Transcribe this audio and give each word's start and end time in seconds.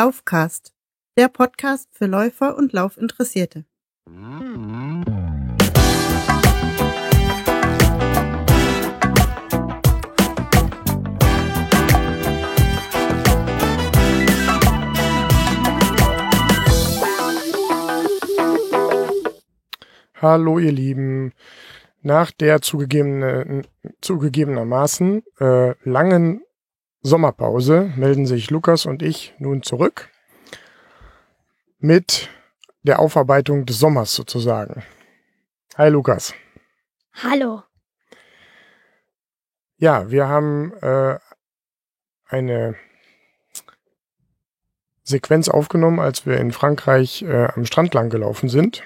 Laufcast, 0.00 0.72
der 1.18 1.28
Podcast 1.28 1.90
für 1.92 2.06
Läufer 2.06 2.56
und 2.56 2.72
Laufinteressierte. 2.72 3.66
Hallo 20.14 20.58
ihr 20.58 20.72
Lieben. 20.72 21.34
Nach 22.00 22.30
der 22.30 22.62
zugegebene, 22.62 23.64
zugegebenermaßen 24.00 25.22
äh, 25.40 25.74
langen 25.84 26.40
Sommerpause 27.02 27.92
melden 27.96 28.26
sich 28.26 28.50
Lukas 28.50 28.84
und 28.84 29.02
ich 29.02 29.34
nun 29.38 29.62
zurück 29.62 30.10
mit 31.78 32.28
der 32.82 32.98
Aufarbeitung 32.98 33.64
des 33.64 33.78
Sommers 33.78 34.14
sozusagen. 34.14 34.82
Hi 35.76 35.88
Lukas. 35.88 36.34
Hallo. 37.14 37.62
Ja, 39.78 40.10
wir 40.10 40.28
haben 40.28 40.74
äh, 40.82 41.18
eine 42.28 42.74
Sequenz 45.02 45.48
aufgenommen, 45.48 46.00
als 46.00 46.26
wir 46.26 46.36
in 46.36 46.52
Frankreich 46.52 47.22
äh, 47.22 47.48
am 47.54 47.64
Strand 47.64 47.94
lang 47.94 48.10
gelaufen 48.10 48.50
sind. 48.50 48.82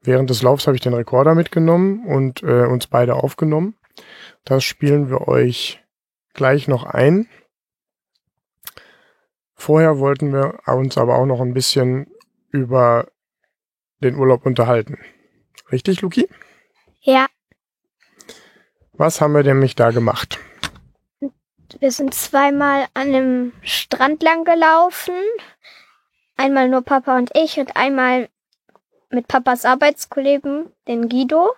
Während 0.00 0.30
des 0.30 0.42
Laufs 0.42 0.66
habe 0.66 0.76
ich 0.76 0.82
den 0.82 0.94
Rekorder 0.94 1.36
mitgenommen 1.36 2.04
und 2.06 2.42
äh, 2.42 2.66
uns 2.66 2.88
beide 2.88 3.14
aufgenommen. 3.14 3.76
Das 4.44 4.64
spielen 4.64 5.08
wir 5.08 5.28
euch 5.28 5.81
gleich 6.34 6.68
noch 6.68 6.84
ein. 6.84 7.28
Vorher 9.54 9.98
wollten 9.98 10.32
wir 10.32 10.58
uns 10.66 10.98
aber 10.98 11.16
auch 11.16 11.26
noch 11.26 11.40
ein 11.40 11.54
bisschen 11.54 12.10
über 12.50 13.08
den 14.00 14.16
Urlaub 14.16 14.44
unterhalten. 14.44 14.98
Richtig, 15.70 16.00
Luki? 16.00 16.28
Ja. 17.00 17.26
Was 18.92 19.20
haben 19.20 19.34
wir 19.34 19.42
nämlich 19.42 19.74
da 19.74 19.90
gemacht? 19.90 20.38
Wir 21.78 21.90
sind 21.90 22.12
zweimal 22.14 22.86
an 22.94 23.08
einem 23.08 23.52
Strand 23.62 24.22
lang 24.22 24.44
gelaufen. 24.44 25.14
Einmal 26.36 26.68
nur 26.68 26.82
Papa 26.82 27.16
und 27.16 27.30
ich 27.34 27.58
und 27.58 27.76
einmal 27.76 28.28
mit 29.10 29.28
Papas 29.28 29.64
Arbeitskollegen, 29.64 30.72
den 30.88 31.08
Guido. 31.08 31.54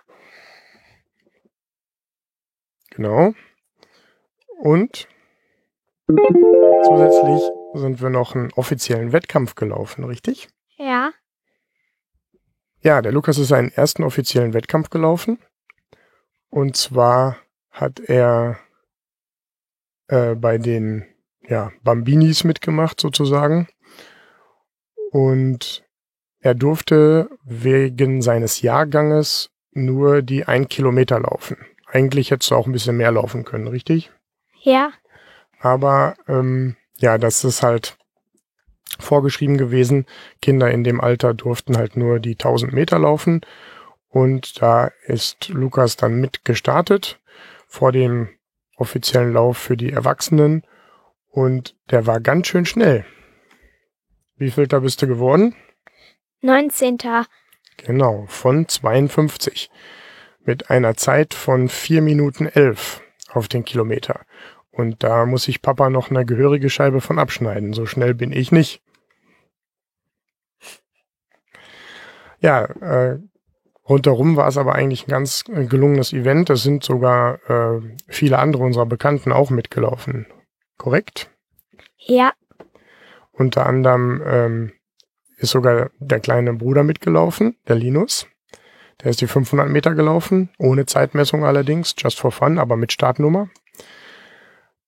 Genau. 2.91 3.33
Und 4.59 5.07
zusätzlich 6.83 7.41
sind 7.73 8.01
wir 8.01 8.09
noch 8.09 8.35
einen 8.35 8.51
offiziellen 8.53 9.11
Wettkampf 9.11 9.55
gelaufen, 9.55 10.03
richtig? 10.03 10.47
Ja. 10.77 11.11
Ja, 12.81 13.01
der 13.01 13.11
Lukas 13.11 13.37
ist 13.37 13.47
seinen 13.47 13.71
ersten 13.71 14.03
offiziellen 14.03 14.53
Wettkampf 14.53 14.89
gelaufen. 14.89 15.39
Und 16.49 16.77
zwar 16.77 17.37
hat 17.71 17.99
er 17.99 18.59
äh, 20.07 20.35
bei 20.35 20.57
den 20.57 21.05
ja, 21.47 21.71
Bambinis 21.83 22.43
mitgemacht 22.43 23.01
sozusagen. 23.01 23.67
Und 25.11 25.83
er 26.39 26.53
durfte 26.53 27.29
wegen 27.43 28.21
seines 28.21 28.61
Jahrganges 28.61 29.49
nur 29.71 30.21
die 30.21 30.45
ein 30.45 30.67
Kilometer 30.69 31.19
laufen. 31.19 31.57
Eigentlich 31.87 32.31
hättest 32.31 32.51
du 32.51 32.55
auch 32.55 32.67
ein 32.67 32.71
bisschen 32.71 32.97
mehr 32.97 33.11
laufen 33.11 33.45
können, 33.45 33.67
richtig? 33.67 34.11
Ja. 34.65 34.91
Aber 35.59 36.15
ähm, 36.27 36.75
ja, 36.97 37.17
das 37.17 37.43
ist 37.43 37.61
halt 37.61 37.97
vorgeschrieben 38.99 39.57
gewesen. 39.57 40.05
Kinder 40.41 40.71
in 40.71 40.83
dem 40.83 40.99
Alter 40.99 41.33
durften 41.33 41.77
halt 41.77 41.95
nur 41.95 42.19
die 42.19 42.33
1000 42.33 42.73
Meter 42.73 42.97
laufen. 42.97 43.41
Und 44.09 44.61
da 44.61 44.91
ist 45.05 45.49
Lukas 45.49 45.97
dann 45.97 46.15
mit 46.15 46.45
gestartet 46.45 47.19
vor 47.67 47.91
dem 47.91 48.29
offiziellen 48.75 49.33
Lauf 49.33 49.57
für 49.57 49.77
die 49.77 49.91
Erwachsenen. 49.91 50.63
Und 51.29 51.75
der 51.91 52.07
war 52.07 52.19
ganz 52.19 52.47
schön 52.47 52.65
schnell. 52.65 53.05
Wie 54.37 54.49
viel 54.49 54.67
da 54.67 54.79
bist 54.79 55.01
du 55.01 55.07
geworden? 55.07 55.55
19. 56.41 56.97
Genau, 57.77 58.25
von 58.27 58.67
52. 58.67 59.69
Mit 60.43 60.69
einer 60.69 60.95
Zeit 60.95 61.33
von 61.33 61.69
4 61.69 62.01
Minuten 62.01 62.47
11 62.47 63.01
auf 63.35 63.47
den 63.47 63.65
Kilometer. 63.65 64.21
Und 64.75 65.03
da 65.03 65.25
muss 65.25 65.47
ich 65.47 65.61
Papa 65.61 65.89
noch 65.89 66.09
eine 66.09 66.25
gehörige 66.25 66.69
Scheibe 66.69 66.99
von 66.99 67.17
abschneiden. 67.17 67.71
So 67.71 67.85
schnell 67.85 68.13
bin 68.13 68.33
ich 68.33 68.51
nicht. 68.51 68.81
Ja, 72.41 72.65
äh, 72.65 73.19
rundherum 73.87 74.35
war 74.35 74.49
es 74.49 74.57
aber 74.57 74.75
eigentlich 74.75 75.07
ein 75.07 75.11
ganz 75.11 75.45
äh, 75.47 75.65
gelungenes 75.65 76.11
Event. 76.11 76.49
Es 76.49 76.63
sind 76.63 76.83
sogar 76.83 77.39
äh, 77.49 77.81
viele 78.09 78.39
andere 78.39 78.63
unserer 78.63 78.85
Bekannten 78.85 79.31
auch 79.31 79.49
mitgelaufen. 79.49 80.27
Korrekt? 80.77 81.31
Ja. 81.97 82.33
Unter 83.31 83.65
anderem 83.65 84.21
ähm, 84.25 84.71
ist 85.37 85.51
sogar 85.51 85.89
der 85.99 86.19
kleine 86.19 86.53
Bruder 86.53 86.83
mitgelaufen, 86.83 87.55
der 87.67 87.77
Linus. 87.77 88.27
Der 89.01 89.11
ist 89.11 89.21
die 89.21 89.27
500 89.27 89.69
Meter 89.69 89.95
gelaufen, 89.95 90.49
ohne 90.57 90.85
Zeitmessung 90.85 91.45
allerdings, 91.45 91.95
just 91.97 92.19
for 92.19 92.31
fun, 92.31 92.59
aber 92.59 92.75
mit 92.75 92.91
Startnummer. 92.91 93.49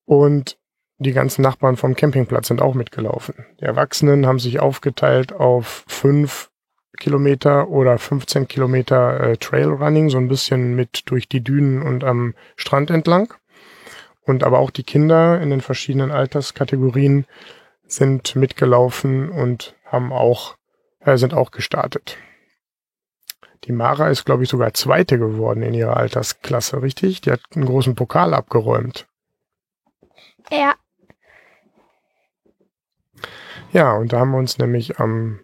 Und 0.07 0.57
die 0.99 1.11
ganzen 1.11 1.41
Nachbarn 1.41 1.75
vom 1.75 1.95
Campingplatz 1.95 2.47
sind 2.47 2.61
auch 2.61 2.73
mitgelaufen. 2.73 3.45
Die 3.59 3.65
Erwachsenen 3.65 4.25
haben 4.25 4.39
sich 4.39 4.59
aufgeteilt 4.59 5.33
auf 5.33 5.83
fünf 5.87 6.49
Kilometer 6.97 7.67
oder 7.67 7.99
15 7.99 8.47
Kilometer 8.47 9.19
äh, 9.19 9.37
Trailrunning, 9.37 10.09
so 10.09 10.17
ein 10.17 10.29
bisschen 10.29 10.75
mit 10.75 11.03
durch 11.11 11.27
die 11.27 11.43
Dünen 11.43 11.83
und 11.83 12.05
am 12.05 12.33
Strand 12.55 12.89
entlang. 12.89 13.33
Und 14.23 14.43
aber 14.43 14.59
auch 14.59 14.71
die 14.71 14.83
Kinder 14.83 15.39
in 15.41 15.49
den 15.49 15.61
verschiedenen 15.61 16.09
Alterskategorien 16.09 17.25
sind 17.85 18.35
mitgelaufen 18.35 19.29
und 19.29 19.75
haben 19.85 20.13
auch, 20.13 20.55
äh, 21.01 21.17
sind 21.17 21.33
auch 21.33 21.51
gestartet. 21.51 22.17
Die 23.65 23.73
Mara 23.73 24.09
ist, 24.09 24.25
glaube 24.25 24.43
ich, 24.43 24.49
sogar 24.49 24.73
Zweite 24.73 25.19
geworden 25.19 25.61
in 25.61 25.73
ihrer 25.73 25.97
Altersklasse, 25.97 26.81
richtig? 26.81 27.21
Die 27.21 27.31
hat 27.31 27.41
einen 27.53 27.65
großen 27.65 27.95
Pokal 27.95 28.33
abgeräumt. 28.33 29.05
Ja. 30.51 30.75
Ja, 33.71 33.93
und 33.93 34.13
da 34.13 34.19
haben 34.19 34.31
wir 34.31 34.37
uns 34.37 34.57
nämlich 34.57 34.99
am 34.99 35.39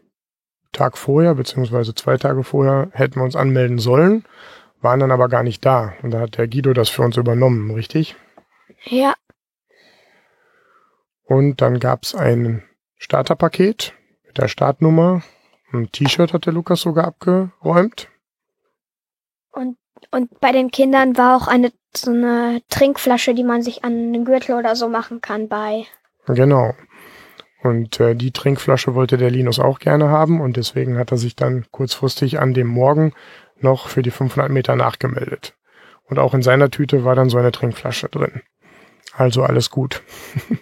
Tag 0.72 0.98
vorher, 0.98 1.36
beziehungsweise 1.36 1.94
zwei 1.94 2.18
Tage 2.18 2.44
vorher, 2.44 2.90
hätten 2.94 3.16
wir 3.16 3.24
uns 3.24 3.36
anmelden 3.36 3.80
sollen, 3.80 4.26
waren 4.82 5.00
dann 5.00 5.12
aber 5.12 5.30
gar 5.30 5.44
nicht 5.44 5.66
da. 5.66 5.94
Und 6.02 6.12
da 6.12 6.22
hat 6.22 6.38
der 6.38 6.48
Guido 6.48 6.74
das 6.74 6.90
für 6.90 7.04
uns 7.04 7.18
übernommen, 7.18 7.72
richtig? 7.72 8.16
Ja. 8.86 9.14
Und 11.26 11.62
dann 11.62 11.80
gab's 11.80 12.16
ein 12.16 12.64
Starterpaket 12.98 13.94
mit 14.26 14.38
der 14.38 14.48
Startnummer. 14.48 15.22
Ein 15.72 15.92
T-Shirt 15.92 16.34
hat 16.34 16.46
der 16.46 16.54
Lukas 16.54 16.82
sogar 16.82 17.06
abgeräumt. 17.06 18.10
Und, 20.12 20.40
bei 20.40 20.52
den 20.52 20.72
Kindern 20.72 21.18
war 21.18 21.38
auch 21.38 21.48
eine 21.48 21.72
so 21.96 22.12
eine 22.12 22.62
Trinkflasche, 22.70 23.34
die 23.34 23.44
man 23.44 23.62
sich 23.62 23.84
an 23.84 24.14
den 24.14 24.26
Gürtel 24.26 24.56
oder 24.56 24.76
so 24.76 24.90
machen 24.90 25.22
kann 25.22 25.48
bei. 25.48 25.86
Genau. 26.26 26.74
Und 27.62 28.00
äh, 28.00 28.16
die 28.16 28.32
Trinkflasche 28.32 28.96
wollte 28.96 29.18
der 29.18 29.32
Linus 29.32 29.60
auch 29.60 29.80
gerne 29.80 30.10
haben 30.10 30.42
und 30.42 30.58
deswegen 30.58 30.98
hat 30.98 31.12
er 31.12 31.18
sich 31.18 31.36
dann 31.36 31.66
kurzfristig 31.72 32.40
an 32.40 32.54
dem 32.54 32.68
Morgen 32.68 33.14
noch 33.60 33.88
für 33.88 34.02
die 34.02 34.12
500 34.12 34.52
Meter 34.52 34.76
nachgemeldet. 34.76 35.56
Und 36.06 36.20
auch 36.20 36.34
in 36.34 36.42
seiner 36.42 36.70
Tüte 36.70 37.06
war 37.06 37.16
dann 37.16 37.30
so 37.30 37.38
eine 37.38 37.52
Trinkflasche 37.52 38.10
drin. 38.10 38.42
Also 39.14 39.44
alles 39.44 39.70
gut. 39.70 40.02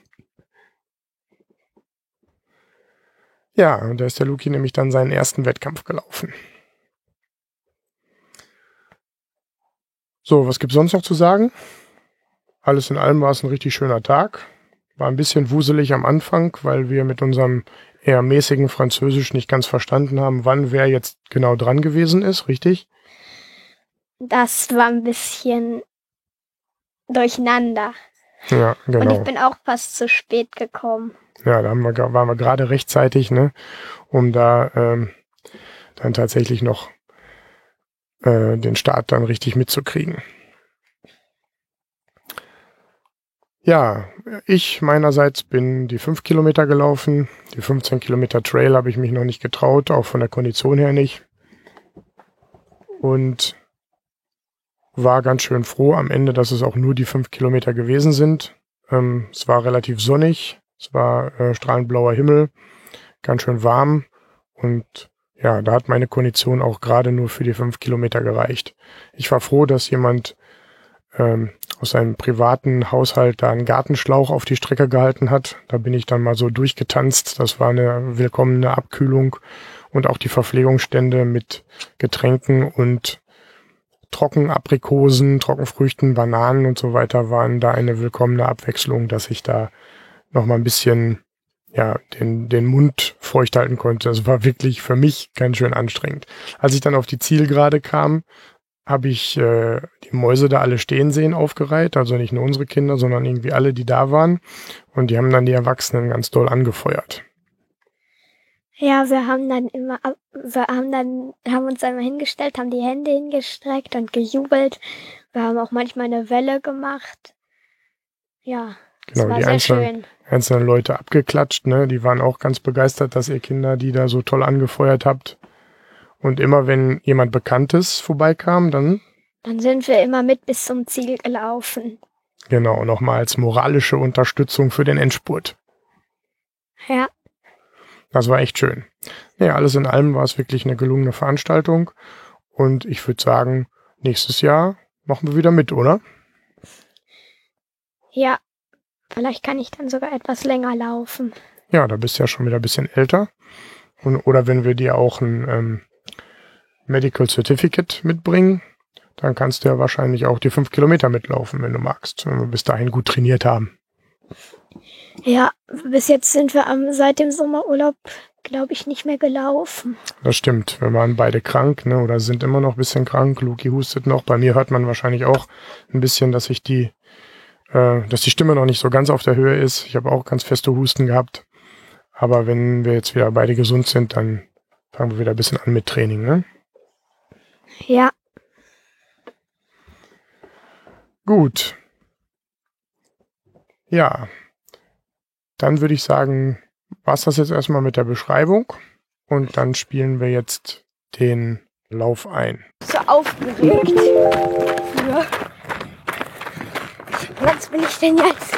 ja, 3.55 3.75
und 3.75 3.99
da 3.99 4.05
ist 4.05 4.19
der 4.19 4.27
Luki 4.27 4.49
nämlich 4.51 4.73
dann 4.73 4.91
seinen 4.91 5.11
ersten 5.11 5.45
Wettkampf 5.45 5.83
gelaufen. 5.83 6.31
So, 10.23 10.47
was 10.47 10.59
gibt's 10.59 10.75
sonst 10.75 10.93
noch 10.93 11.01
zu 11.01 11.13
sagen? 11.13 11.51
Alles 12.61 12.89
in 12.91 12.97
allem 12.97 13.21
war 13.21 13.31
es 13.31 13.43
ein 13.43 13.49
richtig 13.49 13.73
schöner 13.73 14.03
Tag. 14.03 14.45
War 14.95 15.07
ein 15.07 15.15
bisschen 15.15 15.49
wuselig 15.49 15.93
am 15.93 16.05
Anfang, 16.05 16.55
weil 16.61 16.89
wir 16.89 17.03
mit 17.03 17.21
unserem 17.21 17.63
eher 18.03 18.21
mäßigen 18.21 18.69
Französisch 18.69 19.33
nicht 19.33 19.47
ganz 19.47 19.65
verstanden 19.65 20.19
haben, 20.19 20.45
wann 20.45 20.71
wer 20.71 20.87
jetzt 20.87 21.17
genau 21.29 21.55
dran 21.55 21.81
gewesen 21.81 22.21
ist, 22.21 22.47
richtig? 22.47 22.87
Das 24.19 24.73
war 24.75 24.87
ein 24.87 25.03
bisschen 25.03 25.81
durcheinander. 27.07 27.93
Ja, 28.49 28.75
Und 28.87 28.93
ich 28.95 28.99
genau. 28.99 29.23
bin 29.23 29.37
auch 29.37 29.55
fast 29.65 29.95
zu 29.95 30.07
spät 30.07 30.55
gekommen. 30.55 31.15
Ja, 31.45 31.61
da 31.61 31.69
haben 31.69 31.81
wir, 31.81 32.13
waren 32.13 32.27
wir 32.27 32.35
gerade 32.35 32.69
rechtzeitig, 32.69 33.31
ne, 33.31 33.51
um 34.09 34.31
da 34.31 34.71
ähm, 34.75 35.09
dann 35.95 36.13
tatsächlich 36.13 36.61
noch 36.61 36.89
äh, 38.21 38.57
den 38.57 38.75
Start 38.75 39.11
dann 39.11 39.23
richtig 39.23 39.55
mitzukriegen. 39.55 40.21
Ja, 43.63 44.05
ich 44.47 44.81
meinerseits 44.81 45.43
bin 45.43 45.87
die 45.87 45.99
fünf 45.99 46.23
Kilometer 46.23 46.65
gelaufen. 46.65 47.27
Die 47.53 47.61
15 47.61 47.99
Kilometer 47.99 48.41
Trail 48.41 48.75
habe 48.75 48.89
ich 48.89 48.97
mich 48.97 49.11
noch 49.11 49.23
nicht 49.23 49.41
getraut, 49.41 49.91
auch 49.91 50.05
von 50.05 50.19
der 50.19 50.29
Kondition 50.29 50.79
her 50.79 50.93
nicht. 50.93 51.27
Und 53.01 53.55
war 54.93 55.21
ganz 55.21 55.43
schön 55.43 55.63
froh 55.63 55.93
am 55.93 56.09
Ende, 56.09 56.33
dass 56.33 56.51
es 56.51 56.63
auch 56.63 56.75
nur 56.75 56.95
die 56.95 57.05
fünf 57.05 57.29
Kilometer 57.29 57.73
gewesen 57.73 58.13
sind. 58.13 58.55
Ähm, 58.89 59.27
es 59.31 59.47
war 59.47 59.63
relativ 59.63 60.01
sonnig, 60.01 60.59
es 60.79 60.91
war 60.93 61.39
äh, 61.39 61.53
strahlend 61.53 61.87
blauer 61.87 62.13
Himmel, 62.13 62.49
ganz 63.21 63.43
schön 63.43 63.63
warm 63.63 64.05
und 64.53 65.10
ja, 65.41 65.61
da 65.61 65.71
hat 65.73 65.89
meine 65.89 66.07
Kondition 66.07 66.61
auch 66.61 66.81
gerade 66.81 67.11
nur 67.11 67.29
für 67.29 67.43
die 67.43 67.53
fünf 67.53 67.79
Kilometer 67.79 68.21
gereicht. 68.21 68.75
Ich 69.13 69.31
war 69.31 69.41
froh, 69.41 69.65
dass 69.65 69.89
jemand 69.89 70.35
ähm, 71.17 71.51
aus 71.79 71.91
seinem 71.91 72.15
privaten 72.15 72.91
Haushalt 72.91 73.41
da 73.41 73.49
einen 73.49 73.65
Gartenschlauch 73.65 74.29
auf 74.29 74.45
die 74.45 74.55
Strecke 74.55 74.87
gehalten 74.87 75.29
hat. 75.29 75.57
Da 75.67 75.77
bin 75.77 75.93
ich 75.93 76.05
dann 76.05 76.21
mal 76.21 76.35
so 76.35 76.49
durchgetanzt. 76.49 77.39
Das 77.39 77.59
war 77.59 77.69
eine 77.69 78.17
willkommene 78.17 78.77
Abkühlung 78.77 79.35
und 79.91 80.07
auch 80.07 80.17
die 80.17 80.29
Verpflegungsstände 80.29 81.25
mit 81.25 81.63
Getränken 81.97 82.67
und 82.67 83.19
Trockenaprikosen, 84.11 85.39
Trockenfrüchten, 85.39 86.13
Bananen 86.13 86.65
und 86.65 86.77
so 86.77 86.93
weiter 86.93 87.29
waren 87.29 87.59
da 87.59 87.71
eine 87.71 87.99
willkommene 87.99 88.45
Abwechslung, 88.45 89.07
dass 89.07 89.31
ich 89.31 89.41
da 89.41 89.71
noch 90.31 90.45
mal 90.45 90.55
ein 90.55 90.63
bisschen 90.63 91.19
ja, 91.73 91.99
den, 92.19 92.49
den 92.49 92.65
Mund 92.65 93.15
feucht 93.19 93.55
halten 93.55 93.77
konnte. 93.77 94.09
Das 94.09 94.25
war 94.25 94.43
wirklich 94.43 94.81
für 94.81 94.95
mich 94.95 95.31
ganz 95.35 95.57
schön 95.57 95.73
anstrengend. 95.73 96.25
Als 96.59 96.73
ich 96.73 96.81
dann 96.81 96.95
auf 96.95 97.05
die 97.05 97.19
Zielgerade 97.19 97.79
kam, 97.79 98.23
habe 98.85 99.07
ich 99.07 99.37
äh, 99.37 99.79
die 100.03 100.15
Mäuse 100.15 100.49
da 100.49 100.59
alle 100.59 100.77
stehen 100.77 101.11
sehen 101.11 101.33
aufgereiht. 101.33 101.95
Also 101.95 102.17
nicht 102.17 102.33
nur 102.33 102.43
unsere 102.43 102.65
Kinder, 102.65 102.97
sondern 102.97 103.25
irgendwie 103.25 103.53
alle, 103.53 103.73
die 103.73 103.85
da 103.85 104.11
waren. 104.11 104.39
Und 104.93 105.07
die 105.07 105.17
haben 105.17 105.29
dann 105.29 105.45
die 105.45 105.53
Erwachsenen 105.53 106.09
ganz 106.09 106.29
doll 106.31 106.49
angefeuert. 106.49 107.23
Ja, 108.81 109.07
wir 109.09 109.27
haben 109.27 109.47
dann 109.47 109.67
immer, 109.67 109.99
wir 110.33 110.63
haben 110.63 110.91
dann, 110.91 111.33
haben 111.47 111.65
uns 111.65 111.83
einmal 111.83 112.03
hingestellt, 112.03 112.57
haben 112.57 112.71
die 112.71 112.81
Hände 112.81 113.11
hingestreckt 113.11 113.95
und 113.95 114.11
gejubelt. 114.11 114.79
Wir 115.33 115.43
haben 115.43 115.59
auch 115.59 115.69
manchmal 115.69 116.07
eine 116.07 116.31
Welle 116.31 116.59
gemacht. 116.61 117.35
Ja, 118.41 118.75
genau, 119.05 119.27
das 119.27 119.29
war 119.29 119.37
sehr 119.37 119.47
einzelnen, 119.47 119.85
schön. 119.85 120.05
Einzelnen 120.31 120.65
Leute 120.65 120.97
abgeklatscht, 120.97 121.67
ne? 121.67 121.87
Die 121.87 122.03
waren 122.03 122.21
auch 122.21 122.39
ganz 122.39 122.59
begeistert, 122.59 123.15
dass 123.15 123.29
ihr 123.29 123.39
Kinder 123.39 123.77
die 123.77 123.91
da 123.91 124.07
so 124.07 124.21
toll 124.21 124.43
angefeuert 124.43 125.05
habt. 125.05 125.37
Und 126.19 126.39
immer 126.39 126.67
wenn 126.67 127.01
jemand 127.03 127.31
Bekanntes 127.31 127.99
vorbeikam, 127.99 128.71
dann 128.71 129.01
Dann 129.43 129.59
sind 129.59 129.87
wir 129.87 130.01
immer 130.03 130.23
mit 130.23 130.45
bis 130.45 130.65
zum 130.65 130.87
Ziel 130.87 131.17
gelaufen. 131.17 131.99
genau 132.49 132.83
nochmal 132.85 133.19
als 133.19 133.37
moralische 133.37 133.97
Unterstützung 133.97 134.71
für 134.71 134.83
den 134.83 134.97
Endspurt. 134.97 135.57
Ja, 136.87 137.09
Das 138.11 138.27
war 138.29 138.39
echt 138.39 138.57
schön. 138.57 138.85
Ja, 139.37 139.55
alles 139.55 139.75
in 139.75 139.85
allem 139.87 140.13
war 140.15 140.23
es 140.23 140.37
wirklich 140.37 140.65
eine 140.65 140.75
gelungene 140.75 141.11
Veranstaltung. 141.13 141.91
Und 142.51 142.85
ich 142.85 143.07
würde 143.07 143.21
sagen, 143.23 143.67
nächstes 143.99 144.41
Jahr 144.41 144.77
machen 145.05 145.27
wir 145.29 145.35
wieder 145.37 145.51
mit, 145.51 145.71
oder? 145.71 145.99
ja. 148.11 148.37
Vielleicht 149.13 149.43
kann 149.43 149.59
ich 149.59 149.71
dann 149.71 149.89
sogar 149.89 150.13
etwas 150.13 150.43
länger 150.43 150.75
laufen. 150.75 151.33
Ja, 151.71 151.87
da 151.87 151.97
bist 151.97 152.17
du 152.17 152.23
ja 152.23 152.27
schon 152.27 152.45
wieder 152.45 152.57
ein 152.57 152.61
bisschen 152.61 152.89
älter. 152.93 153.29
Und, 154.03 154.17
oder 154.21 154.47
wenn 154.47 154.63
wir 154.63 154.75
dir 154.75 154.95
auch 154.95 155.21
ein 155.21 155.47
ähm, 155.49 155.81
Medical 156.87 157.27
Certificate 157.27 158.03
mitbringen, 158.03 158.61
dann 159.17 159.35
kannst 159.35 159.63
du 159.63 159.69
ja 159.69 159.77
wahrscheinlich 159.77 160.25
auch 160.25 160.39
die 160.39 160.49
fünf 160.49 160.71
Kilometer 160.71 161.09
mitlaufen, 161.09 161.61
wenn 161.61 161.73
du 161.73 161.79
magst, 161.79 162.25
wenn 162.25 162.39
wir 162.39 162.47
bis 162.47 162.63
dahin 162.63 162.91
gut 162.91 163.05
trainiert 163.05 163.45
haben. 163.45 163.77
Ja, 165.23 165.51
bis 165.91 166.07
jetzt 166.07 166.31
sind 166.31 166.53
wir 166.53 166.67
am, 166.67 166.91
seit 166.93 167.19
dem 167.19 167.31
Sommerurlaub, 167.31 167.95
glaube 168.43 168.73
ich, 168.73 168.87
nicht 168.87 169.05
mehr 169.05 169.17
gelaufen. 169.17 169.97
Das 170.23 170.35
stimmt. 170.35 170.79
Wir 170.81 170.91
waren 170.93 171.15
beide 171.15 171.41
krank, 171.41 171.85
ne, 171.85 172.01
oder 172.01 172.19
sind 172.19 172.43
immer 172.43 172.61
noch 172.61 172.73
ein 172.73 172.77
bisschen 172.77 173.05
krank. 173.05 173.41
Luki 173.41 173.69
hustet 173.69 174.07
noch. 174.07 174.23
Bei 174.23 174.37
mir 174.37 174.55
hört 174.55 174.71
man 174.71 174.87
wahrscheinlich 174.87 175.25
auch 175.25 175.47
ein 175.93 175.99
bisschen, 175.99 176.31
dass 176.31 176.49
ich 176.49 176.63
die, 176.63 176.91
äh, 177.73 178.07
dass 178.07 178.21
die 178.21 178.31
Stimme 178.31 178.55
noch 178.55 178.65
nicht 178.65 178.79
so 178.79 178.89
ganz 178.89 179.09
auf 179.09 179.23
der 179.23 179.35
Höhe 179.35 179.57
ist. 179.57 179.85
Ich 179.85 179.95
habe 179.95 180.11
auch 180.11 180.25
ganz 180.25 180.43
feste 180.43 180.71
Husten 180.71 181.07
gehabt. 181.07 181.45
Aber 182.13 182.45
wenn 182.45 182.85
wir 182.85 182.93
jetzt 182.93 183.15
wieder 183.15 183.31
beide 183.31 183.55
gesund 183.55 183.87
sind, 183.87 184.15
dann 184.15 184.43
fangen 184.91 185.11
wir 185.11 185.19
wieder 185.19 185.31
ein 185.31 185.37
bisschen 185.37 185.57
an 185.57 185.73
mit 185.73 185.85
Training, 185.85 186.23
ne? 186.23 186.43
Ja, 187.87 188.11
Gut. 191.25 191.77
Ja. 193.87 194.27
Dann 195.57 195.79
würde 195.79 195.93
ich 195.93 196.03
sagen, 196.03 196.57
war's 197.03 197.21
das 197.21 197.37
jetzt 197.37 197.51
erstmal 197.51 197.81
mit 197.81 197.95
der 197.95 198.03
Beschreibung. 198.03 198.73
Und 199.27 199.55
dann 199.55 199.75
spielen 199.75 200.19
wir 200.19 200.29
jetzt 200.29 200.85
den 201.19 201.61
Lauf 201.89 202.27
ein. 202.27 202.65
so 202.83 202.97
aufgeregt. 202.99 203.91
Ja. 205.07 205.25
Was 207.43 207.65
bin 207.67 207.81
ich 207.81 207.97
denn 207.97 208.17
jetzt? 208.17 208.55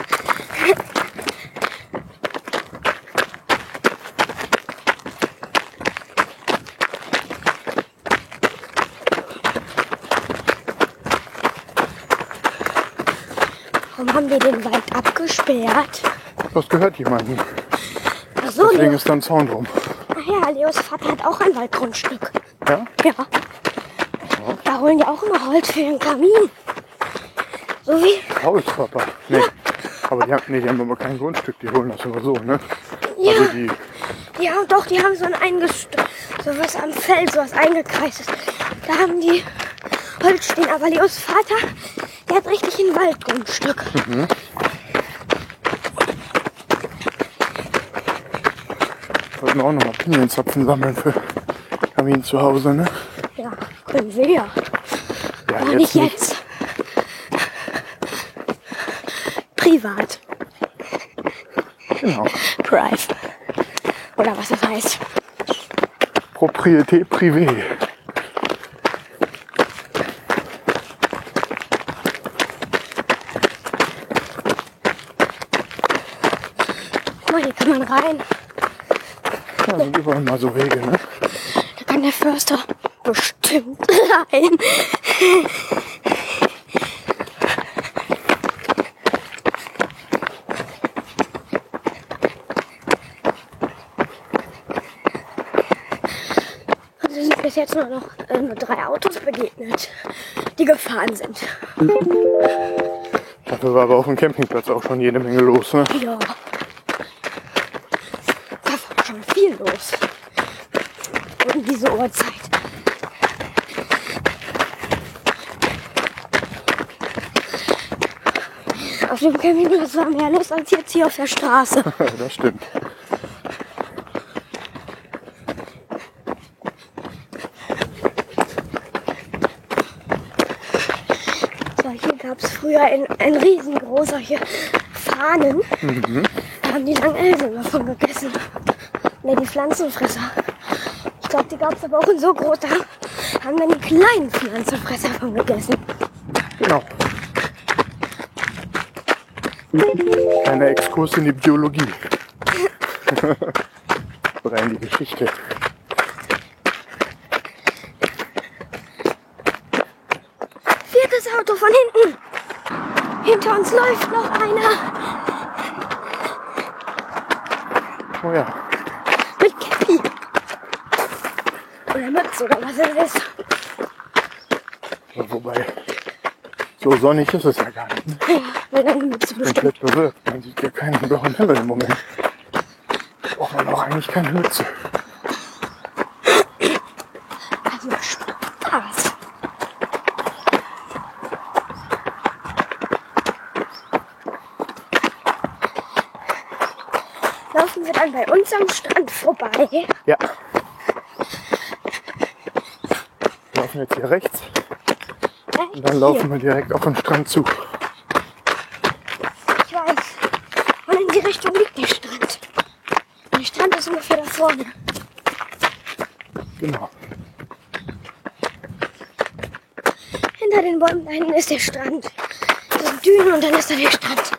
Warum 13.96 14.14
haben 14.14 14.30
wir 14.30 14.40
den 14.40 14.66
Wald 14.66 14.84
abgesperrt? 14.94 16.02
Das 16.54 16.68
gehört 16.68 16.98
jemandem. 16.98 17.38
Ach 18.46 18.52
so, 18.52 18.70
Leo. 18.70 18.92
ist 18.92 19.08
da 19.08 19.14
ein 19.14 19.22
Zaun 19.22 19.48
drum. 19.48 19.66
Ach 20.10 20.28
ja, 20.28 20.50
Leos 20.50 20.78
Vater 20.80 21.08
hat 21.14 21.26
auch 21.26 21.40
ein 21.40 21.56
Waldgrundstück. 21.56 22.32
Ja? 22.68 22.86
Ja. 23.06 23.14
Da 24.66 24.80
holen 24.80 24.98
die 24.98 25.06
auch 25.06 25.24
immer 25.24 25.48
Holz 25.48 25.72
für 25.72 25.80
den 25.80 26.00
Kamin. 26.00 26.50
So 27.84 27.94
wie, 27.94 28.20
Holzpapa. 28.44 29.04
Nee. 29.30 29.42
Aber 30.10 30.26
die 30.26 30.34
haben, 30.34 30.44
nee, 30.48 30.62
die 30.62 30.70
haben 30.70 30.82
aber 30.82 30.96
kein 30.96 31.18
Grundstück, 31.18 31.56
die 31.60 31.70
holen 31.70 31.92
das 31.96 32.06
aber 32.06 32.22
so, 32.22 32.34
ne? 32.34 32.60
ja, 33.18 33.32
Also 33.32 33.46
die, 33.46 33.70
die 34.40 34.50
haben 34.50 34.68
doch, 34.68 34.86
die 34.86 35.02
haben 35.02 35.16
so 35.16 35.26
ein 35.26 35.34
eingest 35.36 35.90
so 36.44 36.52
was 36.58 36.76
am 36.76 36.92
Feld, 36.92 37.32
so 37.32 37.40
was 37.40 37.54
eingekreistes. 37.54 38.28
Da 38.88 38.94
haben 38.94 39.20
die 39.20 39.44
Holz 40.24 40.52
stehen, 40.52 40.70
aber 40.70 40.90
Leos 40.90 41.18
Vater, 41.20 41.68
der 42.30 42.38
hat 42.38 42.48
richtig 42.48 42.80
ein 42.80 42.96
Waldgrundstück. 42.96 43.84
wollten 49.42 49.62
auch 49.62 49.72
nochmal 49.72 49.94
Pinienzapfen 49.98 50.66
sammeln 50.66 50.96
für 50.96 51.14
Kamin 51.96 52.24
zu 52.24 52.42
Hause, 52.42 52.74
ne? 52.74 52.86
Ja, 53.38 53.52
können 53.86 54.16
wir 54.16 54.30
ja. 54.30 54.48
Ja, 55.52 55.58
Aber 55.60 55.76
nicht 55.76 55.94
jetzt. 55.96 56.43
Privat. 59.84 60.20
Genau. 62.00 62.24
Prive. 62.64 63.08
Oder 64.16 64.38
was 64.38 64.48
das 64.48 64.64
heißt. 64.64 64.98
Propriété 66.34 67.04
privée. 67.04 67.50
Guck 77.26 77.32
mal, 77.34 77.44
hier 77.44 77.54
kann 77.54 77.70
man 77.70 77.82
rein. 77.84 78.20
Ja, 79.68 79.80
sind 79.80 79.98
überall 79.98 80.22
mal 80.22 80.40
so 80.40 80.56
Wege, 80.56 80.80
ne? 80.80 80.98
Da 81.78 81.84
kann 81.86 82.02
der 82.02 82.14
Förster 82.14 82.60
bestimmt 83.04 83.80
rein. 84.32 84.58
Also 97.02 97.22
sind 97.22 97.38
bis 97.54 97.58
jetzt 97.58 97.76
nur 97.76 97.86
noch 97.86 98.02
äh, 98.30 98.42
nur 98.42 98.56
drei 98.56 98.84
Autos 98.84 99.20
begegnet, 99.20 99.88
die 100.58 100.66
gefahren 100.66 101.16
sind. 101.16 101.38
Dafür 103.46 103.76
war 103.76 103.84
aber 103.84 103.98
auf 103.98 104.06
dem 104.06 104.16
Campingplatz 104.16 104.72
auch 104.72 104.82
schon 104.82 105.00
jede 105.00 105.20
Menge 105.20 105.40
los, 105.40 105.72
ne? 105.74 105.84
Ja. 106.02 106.18
Da 108.64 108.72
war 108.72 109.06
schon 109.06 109.22
viel 109.36 109.56
los. 109.60 109.92
Um 111.54 111.64
diese 111.64 111.92
Uhrzeit. 111.92 112.34
Auf 119.12 119.20
dem 119.20 119.38
Campingplatz 119.38 119.96
war 119.96 120.10
mehr 120.10 120.32
los 120.32 120.52
als 120.52 120.72
jetzt 120.72 120.92
hier 120.92 121.06
auf 121.06 121.16
der 121.16 121.28
Straße. 121.28 121.84
das 122.18 122.34
stimmt. 122.34 122.64
So, 131.84 131.90
hier 131.90 132.16
gab 132.16 132.42
es 132.42 132.50
früher 132.74 132.82
ein, 132.82 133.06
ein 133.20 133.36
riesengroßer 133.36 134.18
hier 134.18 134.40
Ahnen. 135.20 135.62
Da 136.62 136.74
haben 136.74 136.86
die 136.86 136.94
Langelse 136.96 137.46
immer 137.46 137.64
von 137.64 137.86
gegessen. 137.86 138.32
Ne, 139.22 139.36
die 139.36 139.46
Pflanzenfresser. 139.46 140.32
Ich 141.22 141.30
glaube, 141.30 141.46
die 141.50 141.58
gab 141.58 141.74
es 141.76 141.84
aber 141.84 142.00
auch 142.00 142.08
in 142.08 142.20
so 142.20 142.34
groß. 142.34 142.60
Da 142.60 142.70
haben 143.46 143.58
dann 143.58 143.70
die 143.70 143.80
kleinen 143.80 144.30
Pflanzenfresser 144.30 145.10
von 145.10 145.34
gegessen. 145.36 145.76
Genau. 146.60 146.84
Kleiner 150.44 150.68
Exkurs 150.68 151.18
in 151.18 151.26
die 151.26 151.32
Biologie. 151.32 151.88
Oder 154.44 154.64
in 154.64 154.70
die 154.72 154.80
Geschichte. 154.88 155.28
Viertes 160.92 161.28
Auto 161.40 161.56
von 161.56 161.70
hinten. 161.70 162.23
Hinter 163.24 163.58
uns 163.58 163.72
läuft 163.72 164.12
noch 164.12 164.30
einer. 164.32 164.70
Oh 168.24 168.32
ja. 168.32 168.54
Mit 169.42 169.60
Cappy. 169.60 170.00
Oder 171.90 172.12
Mütze 172.12 172.46
oder 172.46 172.58
was 172.62 172.78
es 172.78 173.16
ist. 173.16 173.22
Wobei, 175.16 175.66
so 176.80 176.96
sonnig 176.98 177.34
ist 177.34 177.46
es 177.46 177.58
ja 177.58 177.70
gar 177.70 177.88
nicht. 177.88 178.08
Ne? 178.08 178.18
Ja, 178.28 178.40
mit 178.72 178.88
einer 178.88 179.06
Mütze. 179.06 179.36
Komplett 179.36 179.80
bewölkt. 179.80 180.30
Man 180.30 180.42
sieht 180.42 180.62
ja 180.62 180.70
keinen 180.70 181.00
blauen 181.08 181.36
Himmel 181.36 181.58
im 181.58 181.68
Moment. 181.68 181.96
Braucht 183.38 183.56
man 183.56 183.68
auch 183.68 183.84
eigentlich 183.84 184.08
keine 184.08 184.32
Mütze. 184.32 184.66
Also 187.64 187.90
Spaß. 188.02 189.14
Laufen 197.54 197.86
am 198.60 198.70
Strand 198.70 199.12
vorbei. 199.12 199.88
Ja. 200.06 200.18
Wir 203.54 203.62
laufen 203.62 203.82
jetzt 203.82 203.96
hier 203.96 204.10
rechts 204.10 204.42
und 205.74 205.88
dann 205.88 206.00
laufen 206.00 206.32
wir 206.32 206.40
direkt 206.40 206.72
auf 206.72 206.82
den 206.82 206.96
Strand 206.96 207.28
zu. 207.28 207.44
Ich 209.68 209.74
weiß. 209.74 209.96
Und 210.88 211.02
in 211.02 211.08
die 211.08 211.20
Richtung 211.20 211.54
liegt 211.56 211.78
der 211.78 211.88
Strand. 211.88 212.40
Und 213.32 213.40
der 213.40 213.46
Strand 213.46 213.76
ist 213.76 213.88
ungefähr 213.88 214.18
da 214.18 214.24
vorne. 214.24 214.66
Genau. 216.60 216.90
Hinter 220.38 220.62
den 220.62 220.80
Bäumen 220.80 221.06
da 221.06 221.12
hinten 221.12 221.34
ist 221.34 221.50
der 221.50 221.60
Strand. 221.60 222.12
Das 222.70 222.84
sind 222.88 223.06
Dünen 223.06 223.34
und 223.34 223.44
dann 223.44 223.54
ist 223.56 223.72
da 223.72 223.76
der 223.76 223.92
Strand. 223.92 224.32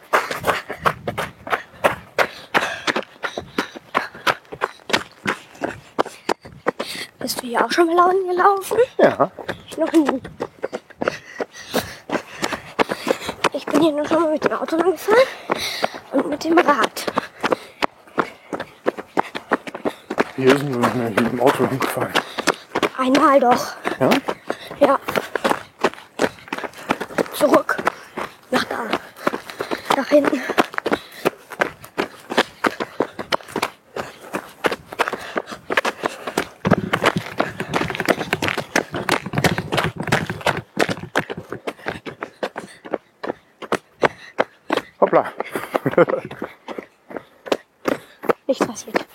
Bist 7.18 7.42
du 7.42 7.46
hier 7.46 7.63
auch 7.63 7.63
schon 7.74 7.86
mal 7.86 7.96
laufen 7.96 8.28
gelaufen? 8.28 8.78
Ja. 8.98 9.30
Ich 9.68 9.76
noch 9.76 9.92
nie. 9.92 10.22
Ich 13.52 13.66
bin 13.66 13.80
hier 13.80 13.92
nur 13.92 14.06
schon 14.06 14.22
mal 14.22 14.30
mit 14.30 14.44
dem 14.44 14.52
Auto 14.52 14.76
gefahren 14.76 15.26
und 16.12 16.28
mit 16.28 16.44
dem 16.44 16.58
Rad. 16.58 17.06
Hier 20.36 20.56
sind 20.56 20.70
wir 20.70 20.78
noch 20.78 20.94
nicht 20.94 21.20
mit 21.20 21.32
dem 21.32 21.40
Auto 21.40 21.66
hingefahren. 21.66 22.12
Einmal 22.96 23.40
doch. 23.40 23.66
Ja? 23.98 24.10
Ja. 24.78 24.98
Zurück. 27.32 27.76
Nach 28.50 28.64
da. 28.64 28.88
Nach 29.96 30.08
hinten. 30.08 30.40
Hoppla. 45.00 45.32
Nichts 48.46 48.66
passiert. 48.66 49.06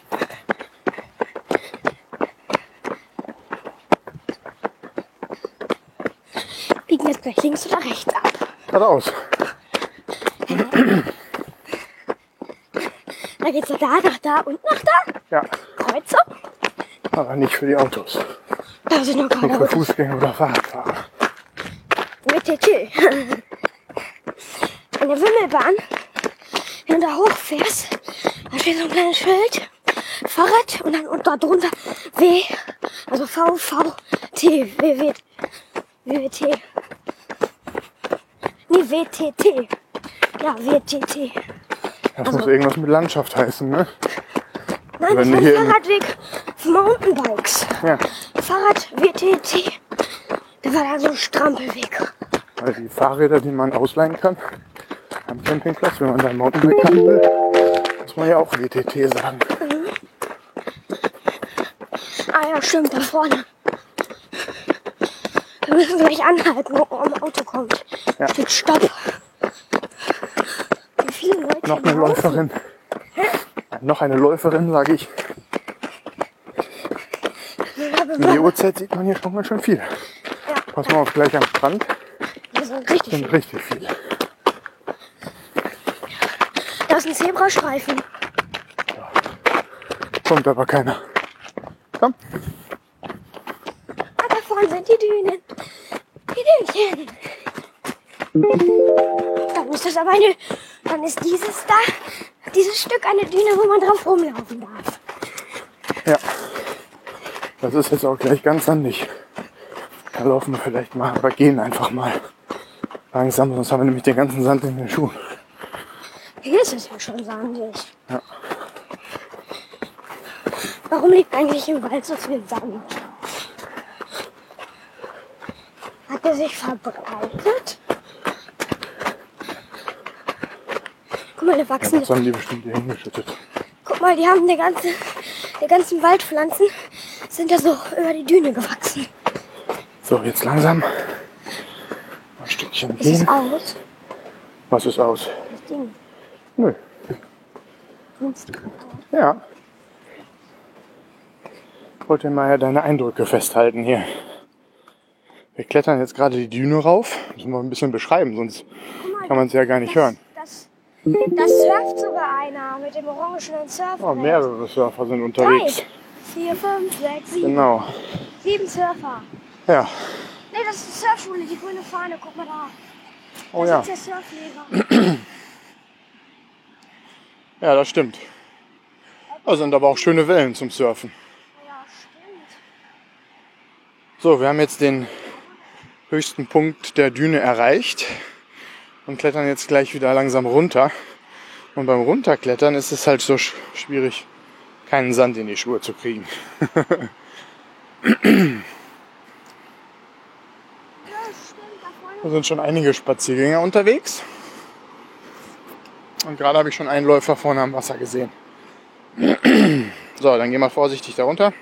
Biegen 6.86 7.08
jetzt 7.08 7.24
gleich 7.24 7.36
links 7.60 7.66
oder 7.68 7.84
rechts 7.84 8.14
ab. 8.14 8.32
Geradeaus. 8.68 9.12
Da 13.40 13.52
geht's 13.52 13.70
nach 13.70 13.80
da, 13.80 14.00
nach 14.04 14.18
da 14.20 14.40
und 14.42 14.60
nach 14.64 14.80
da. 14.80 15.14
Ja. 15.32 15.42
Kreuzung. 15.78 16.20
Aber 17.12 17.36
nicht 17.36 17.54
für 17.54 17.68
die 17.68 17.76
Autos. 17.76 18.20
Da 18.86 19.04
sind 19.04 19.18
noch 19.18 19.42
Nur 19.42 19.56
für 19.56 19.68
Fußgänger 19.68 20.18
oder 20.18 20.34
Fahrradfahrer. 20.34 21.06
WTT. 22.26 22.92
An 25.00 25.08
der 25.08 25.22
Wimmelbahn, 25.22 25.76
wenn 26.88 27.00
du 27.00 27.08
da 27.08 27.16
hochfährst, 27.16 28.00
da 28.52 28.60
steht 28.60 28.78
so 28.78 28.84
ein 28.84 28.92
kleines 28.92 29.18
Schild, 29.18 29.70
Fahrrad 30.28 30.82
und 30.84 30.94
dann 30.94 31.08
und 31.08 31.26
da 31.26 31.38
drunter 31.38 31.70
W, 32.18 32.42
also 33.10 33.26
VVT, 33.26 34.44
WW, 34.78 35.14
WWT. 36.06 36.42
Nee, 36.42 36.62
WTT. 38.90 39.68
Ja, 40.42 40.56
WTT. 40.58 41.32
Das 42.18 42.32
muss 42.32 42.48
irgendwas 42.48 42.78
mit 42.78 42.90
Landschaft 42.90 43.36
heißen, 43.36 43.70
ne? 43.70 43.88
Nein, 45.00 45.16
das 45.16 45.28
Wenn 45.28 45.36
ein 45.36 45.46
im- 45.46 45.56
Fahrradweg 45.68 46.04
für 46.58 46.70
Mountainbikes. 46.72 47.66
Ja. 47.84 47.98
Fahrrad 48.42 48.90
WTT. 48.96 49.80
Da 50.62 50.74
war 50.74 50.84
da 50.94 51.00
so 51.00 51.08
ein 51.10 51.16
Strampelweg. 51.16 52.12
Weil 52.62 52.74
die 52.74 52.90
Fahrräder, 52.90 53.40
die 53.40 53.50
man 53.52 53.72
ausleihen 53.74 54.20
kann, 54.20 54.36
am 55.28 55.42
Campingplatz, 55.44 55.94
wenn 56.00 56.10
man 56.10 56.20
sein 56.20 56.38
Mountainbike 56.38 56.84
haben 56.84 56.98
will, 57.08 57.22
muss 58.02 58.18
man 58.18 58.28
ja 58.30 58.38
auch 58.38 58.52
WTT 58.52 59.14
sagen. 59.14 59.40
Ah 62.34 62.48
ja, 62.50 62.62
stimmt, 62.62 62.94
da 62.94 63.00
vorne. 63.00 63.46
Wir 65.70 65.76
müssen 65.78 66.00
gleich 66.00 66.24
anhalten, 66.24 66.74
wo 66.80 66.98
ein 66.98 67.14
Auto 67.22 67.44
kommt. 67.44 67.86
Ja. 68.18 68.28
Steht 68.28 68.52
Stopp. 68.52 68.90
Wie 71.06 71.12
viele 71.14 71.42
Leute 71.42 71.68
Noch 71.68 71.78
eine 71.84 71.92
laufen? 71.94 72.00
Läuferin. 72.00 72.52
Noch 73.82 74.02
eine 74.02 74.16
Läuferin, 74.16 74.72
sage 74.72 74.94
ich. 74.94 75.08
Um 78.16 78.32
die 78.32 78.40
Uhrzeit 78.40 78.80
sieht 78.80 78.96
man 78.96 79.06
hier 79.06 79.16
schon 79.16 79.36
ganz 79.36 79.48
schön 79.48 79.60
viel. 79.60 79.78
Ja, 79.78 80.56
Pass 80.74 80.88
mal 80.88 80.98
auf, 81.02 81.14
gleich 81.14 81.36
am 81.38 81.44
Strand 81.44 81.86
wir 82.54 82.66
sind 82.66 82.90
richtig 82.90 83.12
sind 83.14 83.26
viele. 83.26 83.34
richtig 83.34 83.62
viele. 83.62 83.88
Da 86.88 86.98
ist 86.98 87.08
ein 87.08 87.14
Zebrastreifen. 87.14 88.02
Kommt 90.28 90.48
aber 90.48 90.66
keiner. 90.66 90.98
Komm, 92.00 92.14
Ah, 93.02 94.26
da 94.30 94.36
vorne 94.48 94.68
sind 94.68 94.88
die 94.88 94.98
Dünen. 94.98 95.39
Dünchen. 96.80 97.06
Dann 99.54 99.70
ist 99.70 99.86
das 99.86 99.98
aber 99.98 100.12
eine. 100.12 100.36
Dann 100.84 101.04
ist 101.04 101.24
dieses 101.24 101.66
da, 101.66 101.76
dieses 102.54 102.82
Stück 102.82 103.06
eine 103.06 103.26
Düne, 103.26 103.52
wo 103.58 103.68
man 103.68 103.80
drauf 103.80 104.06
rumlaufen 104.06 104.62
darf. 104.62 105.00
ja. 106.06 106.18
Das 107.62 107.74
ist 107.74 107.92
jetzt 107.92 108.06
auch 108.06 108.18
gleich 108.18 108.42
ganz 108.42 108.66
sandig. 108.66 109.06
Da 110.14 110.24
laufen 110.24 110.54
wir 110.54 110.60
vielleicht 110.60 110.96
mal, 110.96 111.14
aber 111.14 111.30
gehen 111.30 111.60
einfach 111.60 111.92
mal. 111.92 112.14
Langsam, 113.12 113.54
sonst 113.54 113.72
haben 113.72 113.82
wir 113.82 113.86
nämlich 113.86 114.04
den 114.04 114.16
ganzen 114.16 114.44
Sand 114.44 114.64
in 114.64 114.78
den 114.78 114.88
Schuhen. 114.88 115.12
Hier 116.42 116.62
ist 116.62 116.74
es 116.74 116.90
ja 116.90 116.98
schon 117.00 117.22
sandig. 117.24 117.76
Ja. 118.10 118.22
Warum 120.90 121.12
liegt 121.12 121.34
eigentlich 121.36 121.68
im 121.68 121.84
Wald 121.84 122.06
so 122.06 122.16
viel 122.16 122.42
Sand? 122.48 122.82
Er 126.30 126.36
sich 126.36 126.56
verbreitet? 126.56 127.80
Guck 131.36 131.48
mal, 131.48 131.58
da 131.58 131.68
wachsen. 131.68 132.02
Das 132.02 132.10
haben 132.12 132.24
die 132.24 132.30
bestimmt 132.30 132.66
hier 132.66 132.74
hingeschüttet. 132.74 133.26
Guck 133.84 134.00
mal, 134.00 134.16
die 134.16 134.28
haben 134.28 134.46
der 134.46 134.58
ganze, 134.58 134.90
der 135.60 135.68
ganzen 135.68 136.04
Waldpflanzen 136.04 136.68
sind 137.30 137.50
da 137.50 137.58
so 137.58 137.76
über 138.00 138.14
die 138.14 138.24
Düne 138.24 138.54
gewachsen. 138.54 139.08
So, 140.04 140.20
jetzt 140.20 140.44
langsam. 140.44 140.84
Ein 142.44 142.48
Stückchen 142.48 142.96
Ist 143.00 143.08
es 143.08 143.20
gehen. 143.22 143.28
aus? 143.28 143.76
Was 144.70 144.86
ist 144.86 145.00
aus? 145.00 145.28
Das 145.52 145.64
Ding. 145.66 145.96
Nö. 146.58 146.74
Ja. 149.12 149.36
Ich 152.00 152.08
wollte 152.08 152.30
mal 152.30 152.52
ja 152.52 152.58
deine 152.60 152.84
Eindrücke 152.84 153.26
festhalten 153.26 153.84
hier. 153.84 154.04
Wir 155.60 155.66
klettern 155.66 156.00
jetzt 156.00 156.16
gerade 156.16 156.38
die 156.38 156.48
Düne 156.48 156.78
rauf. 156.78 157.18
Müssen 157.36 157.52
wir 157.52 157.60
ein 157.60 157.70
bisschen 157.70 157.92
beschreiben, 157.92 158.34
sonst 158.34 158.66
mal, 159.12 159.28
kann 159.28 159.36
man 159.36 159.48
es 159.48 159.52
ja 159.52 159.66
gar 159.66 159.82
nicht 159.82 159.94
das, 159.94 160.02
hören. 160.02 160.18
Das, 160.34 160.70
Das 161.04 161.52
surft 161.52 162.00
sogar 162.00 162.40
einer 162.40 162.78
mit 162.78 162.96
dem 162.96 163.06
orangenen 163.06 163.68
Surfer. 163.68 163.98
Oh, 164.02 164.16
mehrere 164.16 164.66
Surfer 164.70 165.06
sind 165.06 165.22
unterwegs. 165.22 165.76
Drei, 165.76 165.86
vier, 166.34 166.56
fünf, 166.56 166.98
sechs, 166.98 167.34
sieben. 167.34 167.48
Genau. 167.48 167.84
Sieben 168.42 168.68
Surfer. 168.70 169.22
Ja. 169.68 169.86
Nee, 170.54 170.60
das 170.66 170.76
ist 170.78 170.88
die 170.96 171.00
Surfschule, 171.06 171.42
die 171.44 171.60
grüne 171.60 171.82
Fahne. 171.82 172.16
Guck 172.22 172.38
mal 172.38 172.46
da. 172.46 172.68
Oh 173.52 173.66
Da 173.66 173.70
ja. 173.70 173.84
sitzt 173.84 174.08
der 174.08 174.14
Surflehrer. 174.16 175.18
Ja, 177.60 177.76
das 177.76 177.90
stimmt. 177.90 178.18
Da 179.44 179.58
sind 179.58 179.74
aber 179.74 179.90
auch 179.90 179.98
schöne 179.98 180.26
Wellen 180.30 180.56
zum 180.56 180.70
Surfen. 180.70 181.12
Ja, 181.68 181.84
stimmt. 181.90 182.48
So, 184.20 184.40
wir 184.40 184.48
haben 184.48 184.62
jetzt 184.62 184.80
den 184.80 185.06
höchsten 186.10 186.48
Punkt 186.48 186.98
der 186.98 187.12
Düne 187.12 187.40
erreicht 187.40 188.06
und 189.06 189.18
klettern 189.18 189.48
jetzt 189.48 189.68
gleich 189.68 189.94
wieder 189.94 190.14
langsam 190.14 190.46
runter. 190.46 190.92
Und 191.76 191.86
beim 191.86 192.02
Runterklettern 192.02 192.76
ist 192.76 192.92
es 192.92 193.08
halt 193.08 193.22
so 193.22 193.38
sch 193.38 193.54
schwierig, 193.76 194.26
keinen 194.90 195.14
Sand 195.14 195.38
in 195.38 195.48
die 195.48 195.58
Schuhe 195.58 195.82
zu 195.82 195.94
kriegen. 195.94 196.28
Da 202.22 202.30
sind 202.30 202.46
schon 202.46 202.60
einige 202.60 202.94
Spaziergänger 202.94 203.62
unterwegs. 203.62 204.24
Und 206.26 206.38
gerade 206.38 206.60
habe 206.60 206.68
ich 206.68 206.76
schon 206.76 206.90
einen 206.90 207.06
Läufer 207.06 207.38
vorne 207.38 207.62
am 207.62 207.72
Wasser 207.74 207.98
gesehen. 207.98 208.30
So, 210.22 210.38
dann 210.38 210.52
gehen 210.52 210.60
wir 210.60 210.70
vorsichtig 210.70 211.16
darunter. 211.16 211.54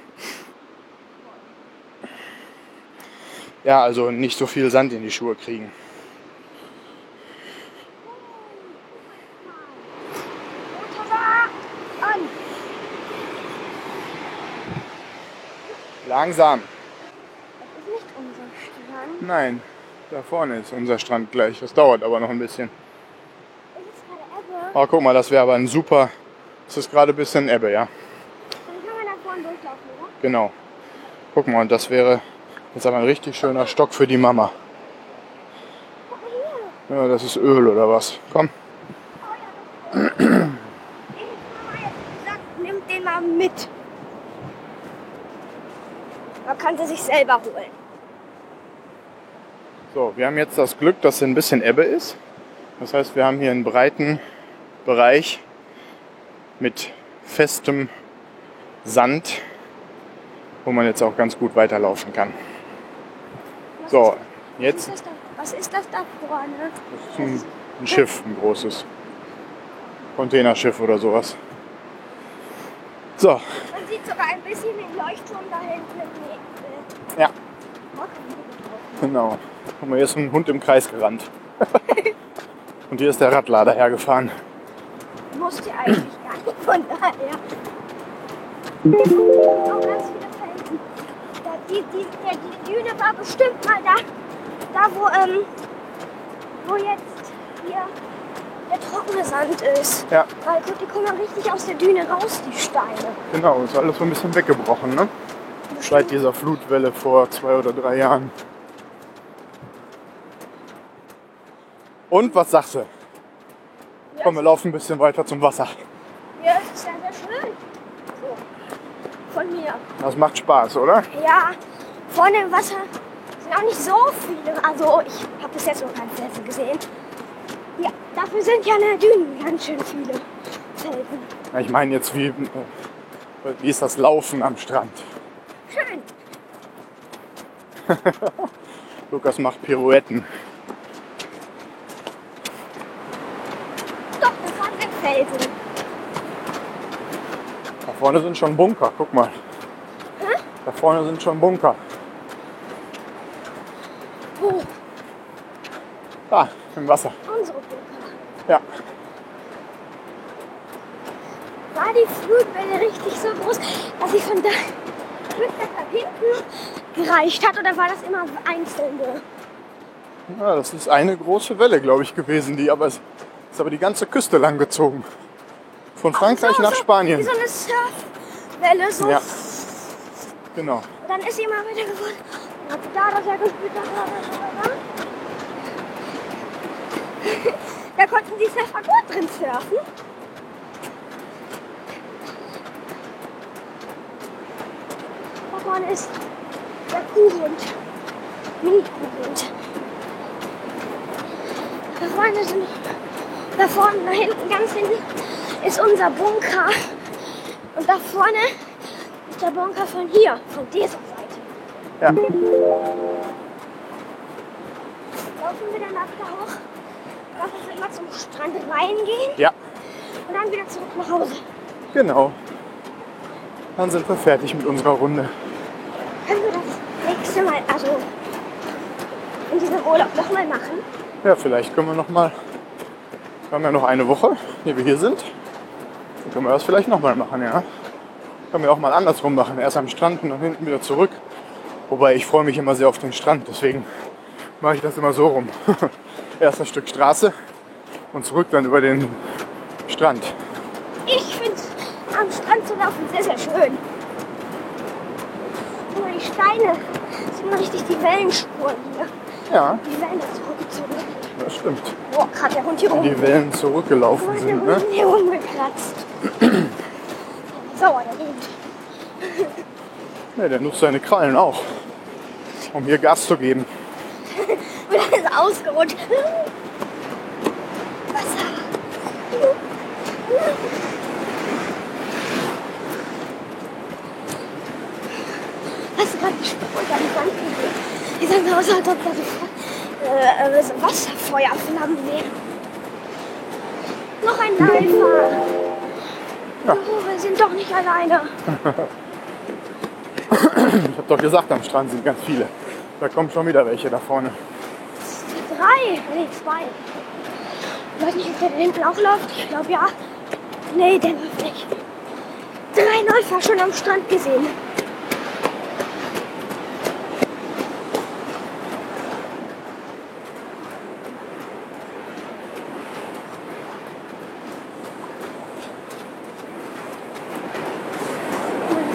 Ja, 3.67 3.83
also 3.83 4.11
nicht 4.11 4.37
so 4.37 4.47
viel 4.47 4.71
Sand 4.71 4.93
in 4.93 5.03
die 5.03 5.11
Schuhe 5.11 5.35
kriegen. 5.35 5.69
Langsam. 16.07 16.61
Das 17.59 17.67
ist 17.67 17.89
nicht 17.89 18.05
unser 18.17 18.45
Strand. 18.55 19.21
Nein, 19.27 19.61
da 20.11 20.21
vorne 20.21 20.59
ist 20.59 20.71
unser 20.71 20.97
Strand 20.97 21.33
gleich. 21.33 21.59
Das 21.59 21.73
dauert 21.73 22.03
aber 22.03 22.21
noch 22.21 22.29
ein 22.29 22.39
bisschen. 22.39 22.69
Es 23.75 23.81
ist 23.81 24.07
gerade 24.07 24.69
Ebbe. 24.69 24.79
Oh, 24.79 24.87
guck 24.89 25.01
mal, 25.01 25.13
das 25.13 25.29
wäre 25.29 25.43
aber 25.43 25.55
ein 25.55 25.67
super. 25.67 26.09
Es 26.69 26.77
ist 26.77 26.89
gerade 26.89 27.11
ein 27.11 27.17
bisschen 27.17 27.49
Ebbe, 27.49 27.69
ja. 27.69 27.89
Dann 28.65 28.87
kann 28.87 28.95
man 28.95 29.05
da 29.05 29.21
vorne 29.21 29.43
durchlaufen, 29.43 29.89
oder? 29.99 30.09
Genau. 30.21 30.53
Guck 31.33 31.47
mal, 31.49 31.59
und 31.59 31.69
das 31.69 31.89
wäre 31.89 32.21
jetzt 32.77 32.85
aber 32.85 32.97
ein 32.97 33.05
richtig 33.05 33.35
schöner 33.35 33.65
Stock 33.65 33.91
für 33.91 34.05
die 34.05 34.17
Mama. 34.17 34.51
Ja, 36.89 37.07
das 37.07 37.23
ist 37.23 37.35
Öl 37.35 37.67
oder 37.67 37.89
was? 37.89 38.19
Komm. 38.31 38.49
Nimm 42.59 42.81
den 42.87 43.03
mal 43.03 43.19
mit. 43.19 43.67
Man 46.45 46.57
kann 46.59 46.77
sie 46.77 46.85
sich 46.85 47.01
selber 47.01 47.41
holen. 47.43 47.71
So, 49.95 50.13
wir 50.15 50.27
haben 50.27 50.37
jetzt 50.37 50.59
das 50.59 50.77
Glück, 50.77 51.01
dass 51.01 51.17
hier 51.17 51.27
ein 51.27 51.33
bisschen 51.33 51.63
Ebbe 51.63 51.81
ist. 51.83 52.15
Das 52.79 52.93
heißt, 52.93 53.15
wir 53.15 53.25
haben 53.25 53.39
hier 53.39 53.49
einen 53.49 53.63
breiten 53.63 54.19
Bereich 54.85 55.39
mit 56.59 56.91
festem 57.23 57.89
Sand, 58.83 59.41
wo 60.63 60.71
man 60.71 60.85
jetzt 60.85 61.01
auch 61.01 61.17
ganz 61.17 61.39
gut 61.39 61.55
weiterlaufen 61.55 62.13
kann. 62.13 62.31
So, 63.87 64.15
jetzt 64.59 64.91
was 65.37 65.53
ist 65.53 65.71
das 65.73 65.89
da, 65.89 65.99
vorne? 66.27 66.47
das 66.59 67.13
ist 67.13 67.19
ein, 67.19 67.41
ein 67.79 67.87
Schiff, 67.87 68.21
ein 68.25 68.35
großes 68.41 68.85
Containerschiff 70.17 70.79
oder 70.81 70.97
sowas. 70.97 71.37
So, 73.15 73.29
Man 73.29 73.41
sieht 73.89 74.05
sogar 74.05 74.25
ein 74.33 74.41
bisschen 74.41 74.75
den 74.77 74.97
Leuchtturm 74.97 75.41
da 75.49 75.59
hinten. 75.61 76.01
Ja, 77.17 77.29
genau. 78.99 79.37
Guck 79.79 79.89
mal, 79.89 79.95
hier 79.95 80.05
ist 80.05 80.17
ein 80.17 80.31
Hund 80.31 80.49
im 80.49 80.59
Kreis 80.59 80.89
gerannt. 80.89 81.29
Und 82.89 82.99
hier 82.99 83.09
ist 83.09 83.21
der 83.21 83.31
Radlader 83.31 83.73
hergefahren. 83.73 84.31
Musste 85.39 85.71
eigentlich 85.71 86.03
gar 86.23 86.33
nicht 86.45 86.63
von 86.63 86.83
daher. 86.89 87.13
Oh, 88.87 89.81
ganz 89.81 90.03
viele 90.07 90.29
Felsen. 90.39 90.79
Da, 91.43 91.51
die, 91.67 91.83
die, 91.91 92.05
die 92.05 92.56
Düne 92.77 92.99
war 92.99 93.13
bestimmt 93.13 93.65
mal 93.65 93.79
da, 93.83 93.95
da 94.73 94.87
wo, 94.93 95.07
ähm, 95.07 95.45
wo 96.67 96.75
jetzt 96.75 97.31
hier 97.65 97.81
der 98.69 98.79
trockene 98.79 99.23
Sand 99.23 99.61
ist. 99.79 100.05
Ja, 100.11 100.25
Weil 100.45 100.61
guck, 100.65 100.77
die 100.77 100.85
kommen 100.85 101.07
richtig 101.19 101.51
aus 101.51 101.65
der 101.65 101.75
Düne 101.75 102.07
raus, 102.07 102.41
die 102.45 102.55
Steine. 102.57 103.15
genau, 103.33 103.63
ist 103.63 103.75
alles 103.75 103.97
so 103.97 104.03
ein 104.03 104.09
bisschen 104.09 104.33
weggebrochen, 104.35 104.93
ne? 104.93 105.07
Seit 105.79 106.11
dieser 106.11 106.33
Flutwelle 106.33 106.91
vor 106.91 107.29
zwei 107.31 107.55
oder 107.57 107.73
drei 107.73 107.97
Jahren. 107.97 108.31
Und 112.09 112.33
was 112.35 112.51
sagst 112.51 112.75
du? 112.75 112.85
Komm, 114.23 114.35
wir 114.35 114.43
laufen 114.43 114.69
ein 114.69 114.71
bisschen 114.71 114.99
weiter 114.99 115.25
zum 115.25 115.41
Wasser. 115.41 115.67
Ja, 116.43 116.53
das 116.55 116.79
ist 116.79 116.87
ja 116.87 116.93
sehr 117.01 117.13
schön. 117.13 117.51
So. 118.21 119.33
Von 119.33 119.51
mir. 119.51 119.73
Das 120.01 120.15
macht 120.15 120.37
Spaß, 120.37 120.77
oder? 120.77 121.03
Ja, 121.23 121.51
vorne 122.17 122.37
im 122.41 122.51
Wasser 122.51 122.77
sind 123.43 123.55
auch 123.55 123.61
nicht 123.61 123.77
so 123.77 123.95
viele. 124.25 124.63
Also 124.65 125.01
ich 125.05 125.43
habe 125.43 125.53
bis 125.53 125.65
jetzt 125.67 125.83
noch 125.83 125.93
keinen 125.93 126.09
Felsen 126.09 126.43
gesehen. 126.43 126.79
Ja, 127.79 127.91
dafür 128.15 128.41
sind 128.41 128.65
ja 128.65 128.73
in 128.75 128.81
der 128.81 128.97
Düne 128.97 129.43
ganz 129.43 129.65
schön 129.65 129.79
viele 129.79 130.19
Felsen. 130.75 131.19
Ja, 131.53 131.59
Ich 131.59 131.69
meine 131.69 131.93
jetzt, 131.93 132.15
wie, 132.15 132.25
äh, 132.27 132.33
wie 133.61 133.69
ist 133.69 133.83
das 133.83 133.97
Laufen 133.97 134.41
am 134.41 134.57
Strand? 134.57 134.91
Schön. 135.69 136.01
Lukas 139.11 139.37
macht 139.37 139.61
Pirouetten. 139.61 140.25
Doch, 144.19 144.31
das 144.43 144.59
war 144.59 144.65
ein 144.65 144.89
Felsen. 145.03 145.51
Da 147.85 147.93
vorne 147.93 148.21
sind 148.21 148.35
schon 148.35 148.57
Bunker, 148.57 148.91
guck 148.97 149.13
mal. 149.13 149.29
Da 150.65 150.71
vorne 150.71 151.05
sind 151.05 151.21
schon 151.21 151.39
Bunker. 151.39 151.75
Wo? 154.39 154.61
Da, 156.29 156.49
im 156.77 156.87
Wasser. 156.87 157.11
Unsere 157.27 157.57
Bunker. 157.57 157.77
Ja, 158.47 158.61
War 161.77 161.93
die 161.93 162.07
Flutwelle 162.07 162.87
richtig 162.87 163.13
so 163.13 163.27
groß, 163.43 163.59
dass 163.99 164.11
sie 164.11 164.19
von 164.19 164.41
da 164.41 164.49
bis 164.49 165.47
nach 165.59 165.91
hinten 165.91 166.43
gereicht 166.95 167.47
hat? 167.47 167.59
Oder 167.59 167.77
war 167.77 167.87
das 167.87 168.01
immer 168.01 168.25
einzelne? 168.49 169.21
ja 170.39 170.55
das 170.55 170.73
ist 170.73 170.89
eine 170.89 171.15
große 171.15 171.59
Welle, 171.59 171.79
glaube 171.79 172.01
ich, 172.01 172.15
gewesen, 172.15 172.57
die 172.57 172.71
aber 172.71 172.87
ist 172.87 172.99
aber 173.59 173.69
die 173.69 173.77
ganze 173.77 174.07
Küste 174.07 174.39
lang 174.39 174.57
gezogen. 174.57 175.03
Von 175.95 176.13
Frankreich 176.13 176.55
so, 176.55 176.63
nach 176.63 176.71
so, 176.73 176.77
Spanien. 176.77 177.19
Wie 177.19 177.23
so 177.23 177.31
eine 177.31 177.47
Surfwelle. 177.47 178.91
So. 178.91 179.09
Ja, 179.09 179.21
genau. 180.55 180.81
Dann 181.07 181.21
ist 181.21 181.35
sie 181.35 181.43
immer 181.43 181.57
weiter 181.57 181.89
geworden. 181.89 182.17
Hat 182.69 182.79
da 182.93 183.11
das 183.11 183.25
hergespielt, 183.25 183.71
da, 183.73 183.81
da, 183.81 184.03
da, 184.03 184.37
da, 184.39 184.46
da. 187.97 188.07
Konnten 188.07 188.39
die 188.39 188.45
Surfer 188.45 188.81
gut 188.81 189.13
drin 189.13 189.27
surfen. 189.27 189.77
Da 195.51 195.57
vorne 195.59 195.91
ist 195.91 196.09
der 196.91 197.01
Kuhhund. 197.13 197.61
Mini-Kuhhund. 198.61 199.51
Da 201.99 202.07
vorne 202.07 202.43
sind, 202.43 202.67
da 203.57 203.67
vorne, 203.67 203.97
da 204.05 204.11
hinten, 204.11 204.49
ganz 204.49 204.71
hinten 204.71 205.03
ist 205.65 205.79
unser 205.79 206.09
Bunker. 206.11 206.69
Und 207.75 207.89
da 207.89 207.97
vorne 207.97 208.47
ist 209.29 209.41
der 209.41 209.51
Bunker 209.51 209.85
von 209.85 210.07
hier, 210.07 210.39
von 210.49 210.67
dieser 210.69 210.87
Seite. 210.89 211.37
Ja. 212.01 212.07
Laufen 215.41 215.71
wir 215.71 215.79
dann 215.79 215.97
ab 215.97 216.09
da 216.19 216.25
hoch. 216.25 216.76
Lassen 217.37 217.53
wir 217.67 217.75
immer 217.77 217.91
zum 217.91 218.05
Strand 218.11 218.55
reingehen 218.69 219.31
Ja, 219.37 219.51
und 220.27 220.33
dann 220.33 220.51
wieder 220.51 220.67
zurück 220.67 220.87
nach 220.97 221.09
Hause. 221.09 221.35
genau. 221.93 222.31
Dann 223.77 223.91
sind 223.91 224.09
wir 224.09 224.15
fertig 224.15 224.55
mit 224.55 224.65
unserer 224.65 224.89
Runde. 224.91 225.29
Können 226.27 226.41
wir 226.41 226.51
das 226.51 227.15
nächste 227.17 227.43
Mal, 227.43 227.61
also 227.71 227.87
in 229.51 229.59
diesem 229.59 229.75
Urlaub 229.85 230.15
nochmal 230.15 230.47
machen? 230.47 230.79
Ja, 231.23 231.35
vielleicht 231.35 231.75
können 231.75 231.87
wir 231.89 231.93
noch 231.93 232.09
mal. 232.09 232.31
Wir 233.49 233.55
haben 233.55 233.63
ja 233.63 233.71
noch 233.71 233.83
eine 233.83 234.07
Woche, 234.07 234.35
die 234.65 234.75
wir 234.75 234.83
hier 234.83 234.97
sind. 234.97 235.23
Dann 236.23 236.33
können 236.33 236.45
wir 236.47 236.53
das 236.53 236.63
vielleicht 236.63 236.87
noch 236.87 236.99
mal 236.99 237.15
machen, 237.15 237.41
ja. 237.43 237.61
Können 238.51 238.63
wir 238.63 238.71
auch 238.71 238.79
mal 238.79 238.93
andersrum 238.93 239.35
machen. 239.35 239.59
Erst 239.59 239.77
am 239.77 239.87
Strand 239.87 240.23
und 240.23 240.31
dann 240.31 240.39
hinten 240.39 240.65
wieder 240.65 240.81
zurück. 240.81 241.11
Wobei 241.89 242.15
ich 242.15 242.25
freue 242.25 242.43
mich 242.45 242.57
immer 242.57 242.73
sehr 242.75 242.89
auf 242.89 242.97
den 242.97 243.13
Strand, 243.13 243.47
deswegen 243.47 243.85
mache 244.61 244.75
ich 244.75 244.81
das 244.81 244.97
immer 244.97 245.13
so 245.13 245.27
rum. 245.27 245.49
Erst 246.39 246.59
ein 246.61 246.65
Stück 246.67 246.87
Straße 246.87 247.33
Und 248.13 248.25
zurück 248.25 248.47
dann 248.51 248.65
über 248.65 248.81
den 248.81 249.07
Strand. 249.87 250.23
Ich 251.05 251.35
finde 251.35 251.55
am 252.19 252.31
Strand 252.31 252.67
zu 252.67 252.75
laufen 252.75 253.07
sehr, 253.11 253.23
sehr 253.23 253.37
schön. 253.37 253.77
Mal, 256.01 256.11
die 256.13 256.21
Steine. 256.25 256.73
Das 257.27 257.37
sind 257.39 257.53
richtig 257.53 257.83
die 257.87 258.03
Wellenspuren 258.03 258.75
hier. 258.95 259.07
Ja, 259.53 259.79
Die 259.85 260.01
Wellen 260.01 260.21
zurückgezogen. 260.35 260.95
das 261.43 261.55
stimmt. 261.55 261.81
Boah, 262.11 262.27
gerade 262.33 262.53
der 262.55 262.63
Hund 262.65 262.79
hier 262.79 262.91
rum. 262.91 263.03
Die 263.03 263.21
Wellen 263.21 263.53
zurückgelaufen 263.53 264.27
der 264.33 264.39
sind, 264.41 264.65
ne? 264.65 264.75
Hund 264.75 264.85
hier 264.91 265.05
rumgekratzt? 265.05 265.95
Sauer, 267.79 268.03
der 268.05 268.25
Hund. 268.25 269.47
Ja, 270.37 270.47
der 270.49 270.59
nutzt 270.59 270.79
seine 270.81 270.99
Krallen 270.99 271.35
auch. 271.35 271.61
Um 272.73 272.83
hier 272.83 272.97
Gas 272.97 273.25
zu 273.25 273.37
geben. 273.37 273.65
Und 274.89 274.95
dann 274.97 275.19
ist 275.19 275.25
er 275.25 275.26
ausgerutscht. 275.37 275.97
Wasser. 278.13 278.47
Hast 285.97 286.13
du 286.13 286.17
gerade 286.17 286.33
die 286.41 286.45
Spur 286.45 286.67
unter 286.79 286.97
die 286.97 287.15
Wand 287.15 287.31
gesehen? 287.31 287.75
Die 288.21 288.25
sahen 288.25 288.53
aus, 288.53 288.69
als 288.69 288.87
ob 288.87 289.03
da 289.03 289.11
so, 289.13 289.23
äh, 290.09 290.59
äh, 290.59 290.63
so 290.63 290.73
Wasserfeuerflammen 290.81 291.97
wären. 292.07 292.31
Noch 294.25 294.39
ein 294.39 294.57
Läufer. 294.57 295.31
Ja. 296.65 296.73
Oh, 296.73 297.09
wir 297.09 297.19
sind 297.19 297.39
doch 297.39 297.51
nicht 297.51 297.71
alleine. 297.73 298.21
Ich 300.29 300.97
habe 300.97 301.07
doch 301.07 301.17
gesagt, 301.17 301.51
am 301.51 301.63
Strand 301.63 301.91
sind 301.91 302.03
ganz 302.03 302.19
viele. 302.25 302.47
Da 302.99 303.07
kommen 303.07 303.29
schon 303.31 303.47
wieder 303.47 303.65
welche 303.65 303.89
da 303.89 303.99
vorne. 303.99 304.31
Drei, 305.57 305.99
nee, 306.13 306.27
zwei. 306.43 306.63
Ich 307.97 308.05
weiß 308.05 308.15
nicht, 308.15 308.29
ob 308.29 308.39
der 308.39 308.49
hinten 308.49 308.83
auch 308.83 308.95
läuft. 308.95 309.31
Ich 309.35 309.49
glaube 309.49 309.71
ja. 309.71 309.87
Nee, 310.75 310.99
der 310.99 311.11
läuft 311.11 311.43
nicht. 311.43 311.65
Drei 312.75 313.01
Läufer 313.11 313.41
schon 313.41 313.59
am 313.59 313.73
Strand 313.73 314.07
gesehen. 314.07 314.45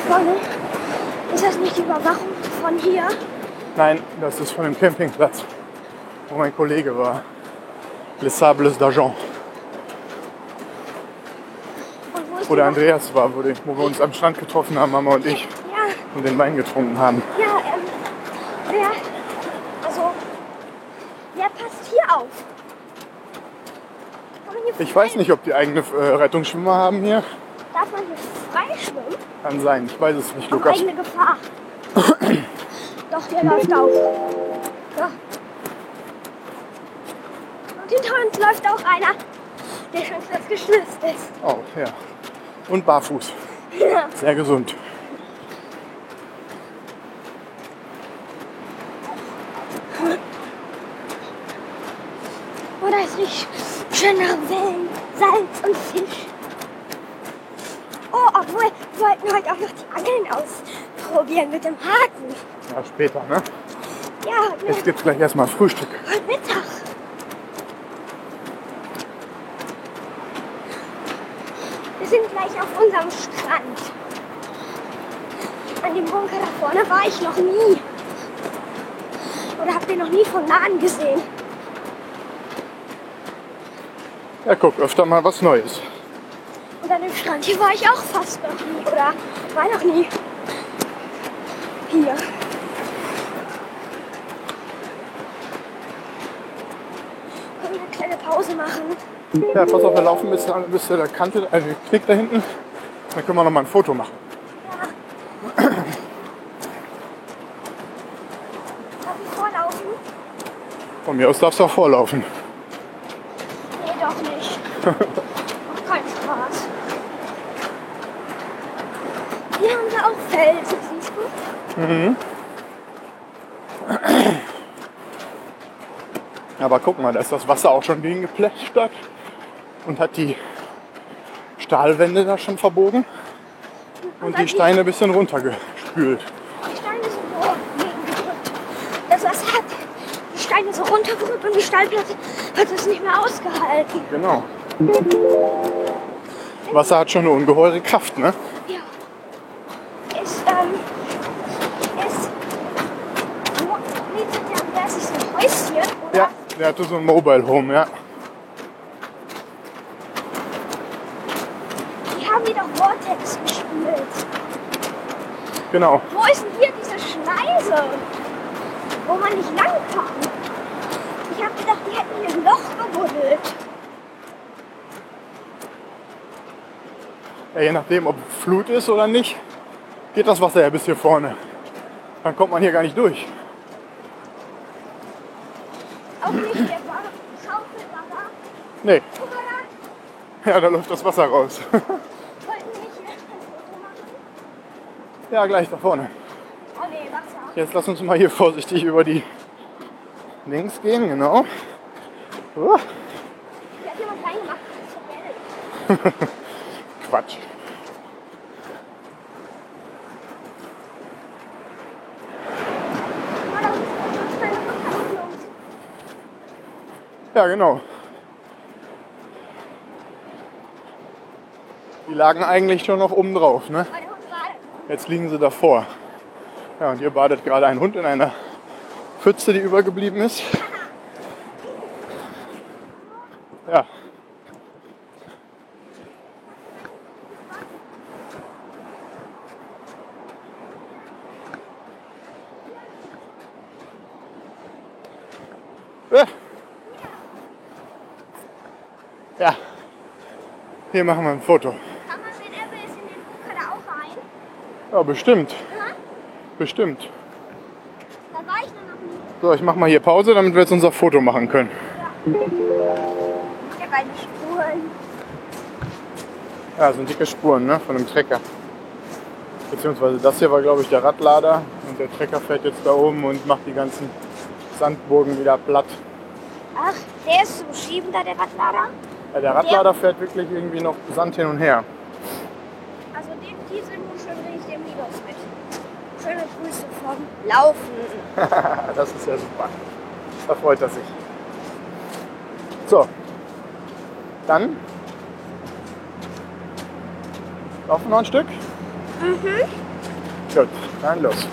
Vorne, 0.06 0.34
ist 1.34 1.44
das 1.44 1.58
nicht 1.58 1.76
die 1.76 1.80
Überwachung 1.80 2.28
von 2.60 2.78
hier? 2.78 3.08
Nein, 3.76 4.00
das 4.20 4.38
ist 4.38 4.52
von 4.52 4.64
dem 4.64 4.78
Campingplatz, 4.78 5.42
wo 6.32 6.38
mein 6.38 6.54
Kollege 6.56 6.96
war. 6.96 7.22
Les 8.20 8.36
Sables 8.36 8.78
d'Argent. 8.78 9.12
Und 12.14 12.30
wo 12.30 12.38
ist 12.38 12.48
Wo 12.48 12.54
die 12.54 12.56
der 12.56 12.66
Andreas 12.66 13.14
war, 13.14 13.30
wo, 13.34 13.42
wir 13.42 13.84
uns 13.84 14.00
am 14.00 14.12
Strand 14.12 14.38
getroffen 14.38 14.78
haben, 14.78 14.92
Mama 14.92 15.14
und 15.14 15.26
ich, 15.26 15.42
Ja, 15.42 15.92
und 16.14 16.24
den 16.24 16.38
Wein 16.38 16.56
getrunken 16.56 16.96
haben. 16.98 17.22
ja, 17.38 17.44
ähm, 17.44 17.82
wer, 18.70 18.90
also, 19.86 20.10
wer 21.34 21.48
passt 21.50 21.90
hier 21.90 22.16
auf? 22.16 22.26
Hier 24.64 24.80
Ich 24.86 24.94
weiß 24.94 25.16
nicht, 25.16 25.32
ob 25.32 25.42
die 25.42 25.54
eigene 25.54 25.80
äh, 25.80 26.02
Rettungsschwimmer 26.14 26.74
haben 26.74 27.02
hier. 27.02 27.22
Darf 27.72 27.90
man 27.90 28.02
hier 28.06 28.16
frei 28.52 28.78
schwimmen? 28.78 29.16
Kann 29.42 29.60
sein, 29.60 29.86
ich 29.86 30.00
weiß 30.00 30.16
es 30.16 30.34
nicht, 30.36 30.46
Auf 30.46 30.52
Lukas. 30.52 30.78
eigene 30.78 30.94
Gefahr. 30.94 31.36
Doch, 33.10 33.26
der 33.26 33.44
läuft 33.44 33.74
auch. 33.74 33.88
Ja. 34.98 35.10
Und 38.02 38.08
hinter 38.08 38.26
uns 38.26 38.38
läuft 38.38 38.66
auch 38.66 38.84
einer, 38.84 39.14
der 39.92 40.00
schon 40.04 40.20
fast 40.22 40.48
geschnitzt 40.48 40.98
ist. 41.04 41.30
Oh, 41.44 41.58
ja. 41.78 41.84
Und 42.68 42.84
barfuß. 42.84 43.32
Ja. 43.78 44.08
Sehr 44.16 44.34
gesund. 44.34 44.74
Oh, 52.80 52.90
da 52.90 52.98
ist 53.04 53.18
richtig 53.18 53.46
schöner 53.92 54.36
Wellen, 54.48 54.88
Salz 55.16 55.62
und 55.64 55.76
Fisch. 55.76 56.26
Oh, 58.12 58.28
obwohl, 58.34 58.64
wir 58.64 59.00
wollten 59.00 59.36
heute 59.36 59.52
auch 59.52 59.58
noch 59.58 59.70
die 59.70 59.96
Angeln 59.96 60.26
ausprobieren 60.32 61.50
mit 61.50 61.64
dem 61.64 61.76
Haken. 61.76 62.34
Ja, 62.74 62.84
später, 62.84 63.22
ne? 63.28 63.42
Ja, 64.26 64.54
Jetzt 64.66 64.76
mit 64.76 64.84
gibt's 64.84 65.02
gleich 65.02 65.20
erstmal 65.20 65.46
Frühstück. 65.46 65.88
heute 66.08 66.22
Gleich 72.42 72.60
auf 72.60 72.82
unserem 72.82 73.08
Strand. 73.10 73.78
An 75.82 75.94
dem 75.94 76.04
Bunker 76.04 76.36
da 76.40 76.46
vorne 76.58 76.90
war 76.90 77.06
ich 77.06 77.20
noch 77.20 77.36
nie. 77.36 77.78
Oder 79.62 79.74
habt 79.74 79.88
ihr 79.88 79.96
noch 79.96 80.08
nie 80.08 80.24
von 80.24 80.44
nahen 80.46 80.80
gesehen? 80.80 81.22
Ja, 84.44 84.56
guck, 84.56 84.78
öfter 84.80 85.06
mal 85.06 85.22
was 85.22 85.40
Neues. 85.40 85.80
Und 86.82 86.90
an 86.90 87.02
dem 87.02 87.14
Strand 87.14 87.44
hier 87.44 87.60
war 87.60 87.72
ich 87.72 87.88
auch 87.88 88.02
fast 88.02 88.42
noch 88.42 88.50
nie. 88.50 88.86
Oder 88.86 89.14
war 89.54 89.68
noch 89.72 89.84
nie. 89.84 90.08
Hier. 91.90 92.16
Können 97.60 97.74
wir 97.74 97.80
eine 97.80 97.90
kleine 97.92 98.16
Pause 98.16 98.56
machen? 98.56 98.91
Ja, 99.54 99.64
pass 99.64 99.82
auf, 99.82 99.94
wir 99.94 100.02
laufen 100.02 100.30
bis, 100.30 100.48
an- 100.50 100.64
bis 100.64 100.86
zu 100.86 100.96
der 100.96 101.08
Kante, 101.08 101.46
also 101.50 101.66
den 101.66 101.76
Knick 101.88 102.06
da 102.06 102.12
hinten. 102.14 102.42
Dann 103.14 103.26
können 103.26 103.38
wir 103.38 103.44
noch 103.44 103.50
mal 103.50 103.60
ein 103.60 103.66
Foto 103.66 103.94
machen. 103.94 104.10
Darf 105.56 105.68
ich 109.22 109.28
vorlaufen? 109.38 109.86
Von 111.04 111.16
mir 111.16 111.28
aus 111.28 111.38
darfst 111.38 111.60
du 111.60 111.64
auch 111.64 111.70
vorlaufen. 111.70 112.24
Nee, 113.84 113.92
doch 114.00 114.16
nicht. 114.30 114.58
Macht 114.84 115.88
keinen 115.88 116.08
Spaß. 116.08 116.66
Hier 119.60 119.70
haben 119.70 119.90
wir 119.90 120.06
auch 120.06 120.18
Felsen, 120.28 120.78
siehst 120.90 121.12
du? 121.16 121.22
Aber 126.62 126.78
guck 126.78 127.00
mal, 127.00 127.12
da 127.12 127.20
ist 127.20 127.32
das 127.32 127.46
Wasser 127.48 127.70
auch 127.70 127.82
schon 127.82 128.02
gegen 128.02 128.22
geplätschert 128.22 128.92
und 129.86 129.98
hat 129.98 130.16
die 130.16 130.36
Stahlwände 131.58 132.24
da 132.24 132.38
schon 132.38 132.56
verbogen 132.56 133.04
und 134.20 134.38
die 134.38 134.46
Steine 134.48 134.80
ein 134.80 134.86
bisschen 134.86 135.10
runtergespült. 135.10 136.20
Die 136.70 136.76
Steine 136.76 137.02
sind 137.02 137.12
so 137.12 137.50
gegengedrückt. 137.50 138.52
Das 139.10 139.24
Wasser 139.24 139.52
hat 139.54 139.64
die 140.34 140.38
Steine 140.38 140.72
so 140.72 140.82
runtergerückt 140.84 141.44
und 141.44 141.56
die 141.56 141.62
Steinplatte 141.62 142.14
hat 142.56 142.68
es 142.72 142.86
nicht 142.86 143.02
mehr 143.02 143.20
ausgehalten. 143.20 144.00
Genau. 144.10 144.44
Wasser 146.72 146.98
hat 147.00 147.10
schon 147.10 147.22
eine 147.22 147.30
ungeheure 147.30 147.80
Kraft, 147.80 148.16
ne? 148.18 148.32
Ja. 148.68 148.78
Ist, 150.22 150.42
ähm, 150.46 150.74
ist, 152.06 152.30
wo 153.66 153.76
lebt 154.16 154.34
der 154.48 154.60
Andreas 154.60 154.94
sich 154.94 155.04
so 155.04 155.12
ein 155.14 155.20
Häuschen, 155.36 155.76
oder? 155.76 156.18
Ja, 156.18 156.30
der 156.62 156.68
hatte 156.68 156.84
so 156.84 156.94
ein 156.96 157.04
Mobile 157.04 157.44
Home, 157.44 157.74
ja. 157.74 157.86
Die 162.20 162.24
haben 162.24 162.44
doch 162.44 162.84
Vortex 162.84 163.36
gespielt. 163.44 164.02
Genau. 165.72 166.00
Wo 166.12 166.22
ist 166.30 166.44
denn 166.44 166.52
hier 166.60 166.72
diese 166.80 166.98
Schneise? 167.00 167.82
Wo 169.08 169.14
man 169.14 169.36
nicht 169.36 169.48
lang 169.56 169.72
kann. 169.92 170.04
Ich 171.36 171.44
hab 171.44 171.58
gedacht, 171.58 171.78
die 171.90 171.96
hätten 171.96 172.24
hier 172.24 172.36
ein 172.36 172.44
Loch 172.44 172.60
gebuddelt. 172.78 173.40
Ja, 177.56 177.60
je 177.60 177.72
nachdem, 177.72 178.06
ob 178.06 178.14
Flut 178.40 178.68
ist 178.68 178.88
oder 178.88 179.08
nicht, 179.08 179.34
geht 180.14 180.28
das 180.28 180.40
Wasser 180.40 180.60
ja 180.60 180.70
bis 180.70 180.84
hier 180.84 180.94
vorne. 180.94 181.34
Dann 182.22 182.36
kommt 182.36 182.52
man 182.52 182.62
hier 182.62 182.70
gar 182.70 182.82
nicht 182.82 182.96
durch. 182.96 183.26
Auch 186.24 186.30
nicht 186.30 186.54
der 186.54 186.78
Wa- 186.86 187.02
Schaufelbagger. 187.44 188.30
Nee, 188.84 189.00
ja, 190.44 190.60
da 190.60 190.68
läuft 190.68 190.90
das 190.90 191.04
Wasser 191.04 191.26
raus. 191.26 191.60
Ja, 195.30 195.46
gleich 195.46 195.70
da 195.70 195.76
vorne. 195.76 196.10
Jetzt 197.54 197.72
lass 197.74 197.86
uns 197.86 198.02
mal 198.02 198.18
hier 198.18 198.28
vorsichtig 198.28 198.82
über 198.82 199.04
die 199.04 199.22
links 200.46 200.80
gehen, 200.82 201.08
genau. 201.08 201.44
Uh, 202.56 202.76
Hier 203.82 203.90
hat 203.90 203.98
jemand 203.98 204.26
reingemacht. 204.26 204.58
Das 205.88 205.96
ist 205.96 205.98
so 205.98 206.00
gelb. 206.02 206.14
Quatsch. 207.08 207.36
Guck 213.44 213.54
mal, 213.54 213.62
da 213.62 213.68
ist 213.68 213.76
eine 213.76 214.50
Rückhaltung. 214.50 215.28
Ja, 217.34 217.46
genau. 217.46 217.80
Die 222.12 222.18
lagen 222.18 222.44
eigentlich 222.44 222.84
schon 222.84 222.98
noch 222.98 223.10
oben 223.10 223.34
drauf, 223.34 223.70
ne? 223.70 223.86
Jetzt 224.86 225.08
liegen 225.08 225.30
sie 225.30 225.38
davor. 225.38 225.86
Ja, 226.78 226.90
und 226.90 226.98
hier 226.98 227.08
badet 227.08 227.42
gerade 227.42 227.66
ein 227.66 227.80
Hund 227.80 227.96
in 227.96 228.04
einer 228.04 228.34
Pfütze, 229.20 229.54
die 229.54 229.60
übergeblieben 229.60 230.20
ist. 230.20 230.42
Ja. 233.66 233.86
Ja. 249.38 249.56
Hier 250.92 251.04
machen 251.04 251.24
wir 251.24 251.30
ein 251.30 251.40
Foto. 251.40 251.70
Kann 251.70 252.20
man 252.20 252.30
den 252.32 252.52
Everest 252.52 252.98
in 252.98 253.08
den 253.08 253.24
Buch 253.24 253.48
auch 253.64 253.80
rein? 253.90 254.10
Ja, 254.92 255.02
bestimmt. 255.02 255.50
Ja? 255.50 255.94
Bestimmt. 256.58 257.08
Da 258.32 258.38
war 258.38 258.60
ich 258.60 258.68
noch 258.68 259.00
nie. 259.00 259.18
So, 259.40 259.52
ich 259.54 259.62
mach 259.62 259.74
mal 259.74 259.88
hier 259.88 260.00
Pause, 260.00 260.34
damit 260.34 260.52
wir 260.54 260.60
jetzt 260.60 260.72
unser 260.72 260.92
Foto 260.92 261.20
machen 261.20 261.48
können. 261.48 261.70
Ich 262.26 262.32
habe 262.34 263.94
eine 263.94 264.10
Spuren. 264.16 264.90
Ja, 266.78 266.88
das 266.88 266.96
sind 266.96 267.08
dicke 267.08 267.26
Spuren 267.26 267.66
ne, 267.66 267.80
von 267.80 267.96
einem 267.96 268.06
Trecker. 268.06 268.38
Beziehungsweise 269.70 270.18
das 270.18 270.38
hier 270.38 270.50
war, 270.50 270.60
glaube 270.60 270.82
ich, 270.82 270.88
der 270.88 271.02
Radlader. 271.02 271.62
Und 271.88 271.98
der 271.98 272.12
Trecker 272.12 272.40
fährt 272.40 272.64
jetzt 272.64 272.84
da 272.84 272.92
oben 272.92 273.24
und 273.24 273.46
macht 273.46 273.62
die 273.66 273.72
ganzen 273.72 274.10
Sandburgen 274.78 275.38
wieder 275.40 275.56
platt. 275.56 275.86
Ach, 276.76 276.94
der 277.26 277.42
ist 277.42 277.58
zum 277.60 277.72
Schieben 277.74 278.12
da, 278.12 278.22
der 278.22 278.38
Radlader? 278.38 278.90
Ja, 279.34 279.40
der 279.40 279.54
Radlader 279.54 279.94
fährt 279.94 280.20
wirklich 280.20 280.50
irgendwie 280.50 280.80
noch 280.80 280.96
Sand 281.14 281.36
hin 281.36 281.46
und 281.46 281.58
her. 281.58 281.82
Also 283.14 283.30
den, 283.30 283.56
die 283.70 283.80
sind 283.80 283.98
nun 284.06 284.18
schon 284.18 284.52
richtig 284.52 284.72
dem 284.72 284.82
Linus 284.84 285.22
mit. 285.26 285.36
Schöne 286.22 286.44
Grüße 286.62 286.84
vom 287.02 287.16
Laufen. 287.48 287.80
das 288.94 289.12
ist 289.12 289.26
ja 289.26 289.36
super. 289.36 289.68
Da 290.48 290.54
freut 290.54 290.80
er 290.80 290.88
sich. 290.88 291.04
So. 292.86 293.06
Dann 294.46 294.76
laufen 297.88 298.04
wir 298.04 298.10
noch 298.10 298.18
ein 298.18 298.24
Stück. 298.24 298.46
Mhm. 299.20 300.54
Gut, 300.54 300.68
dann 301.00 301.22
los. 301.22 301.46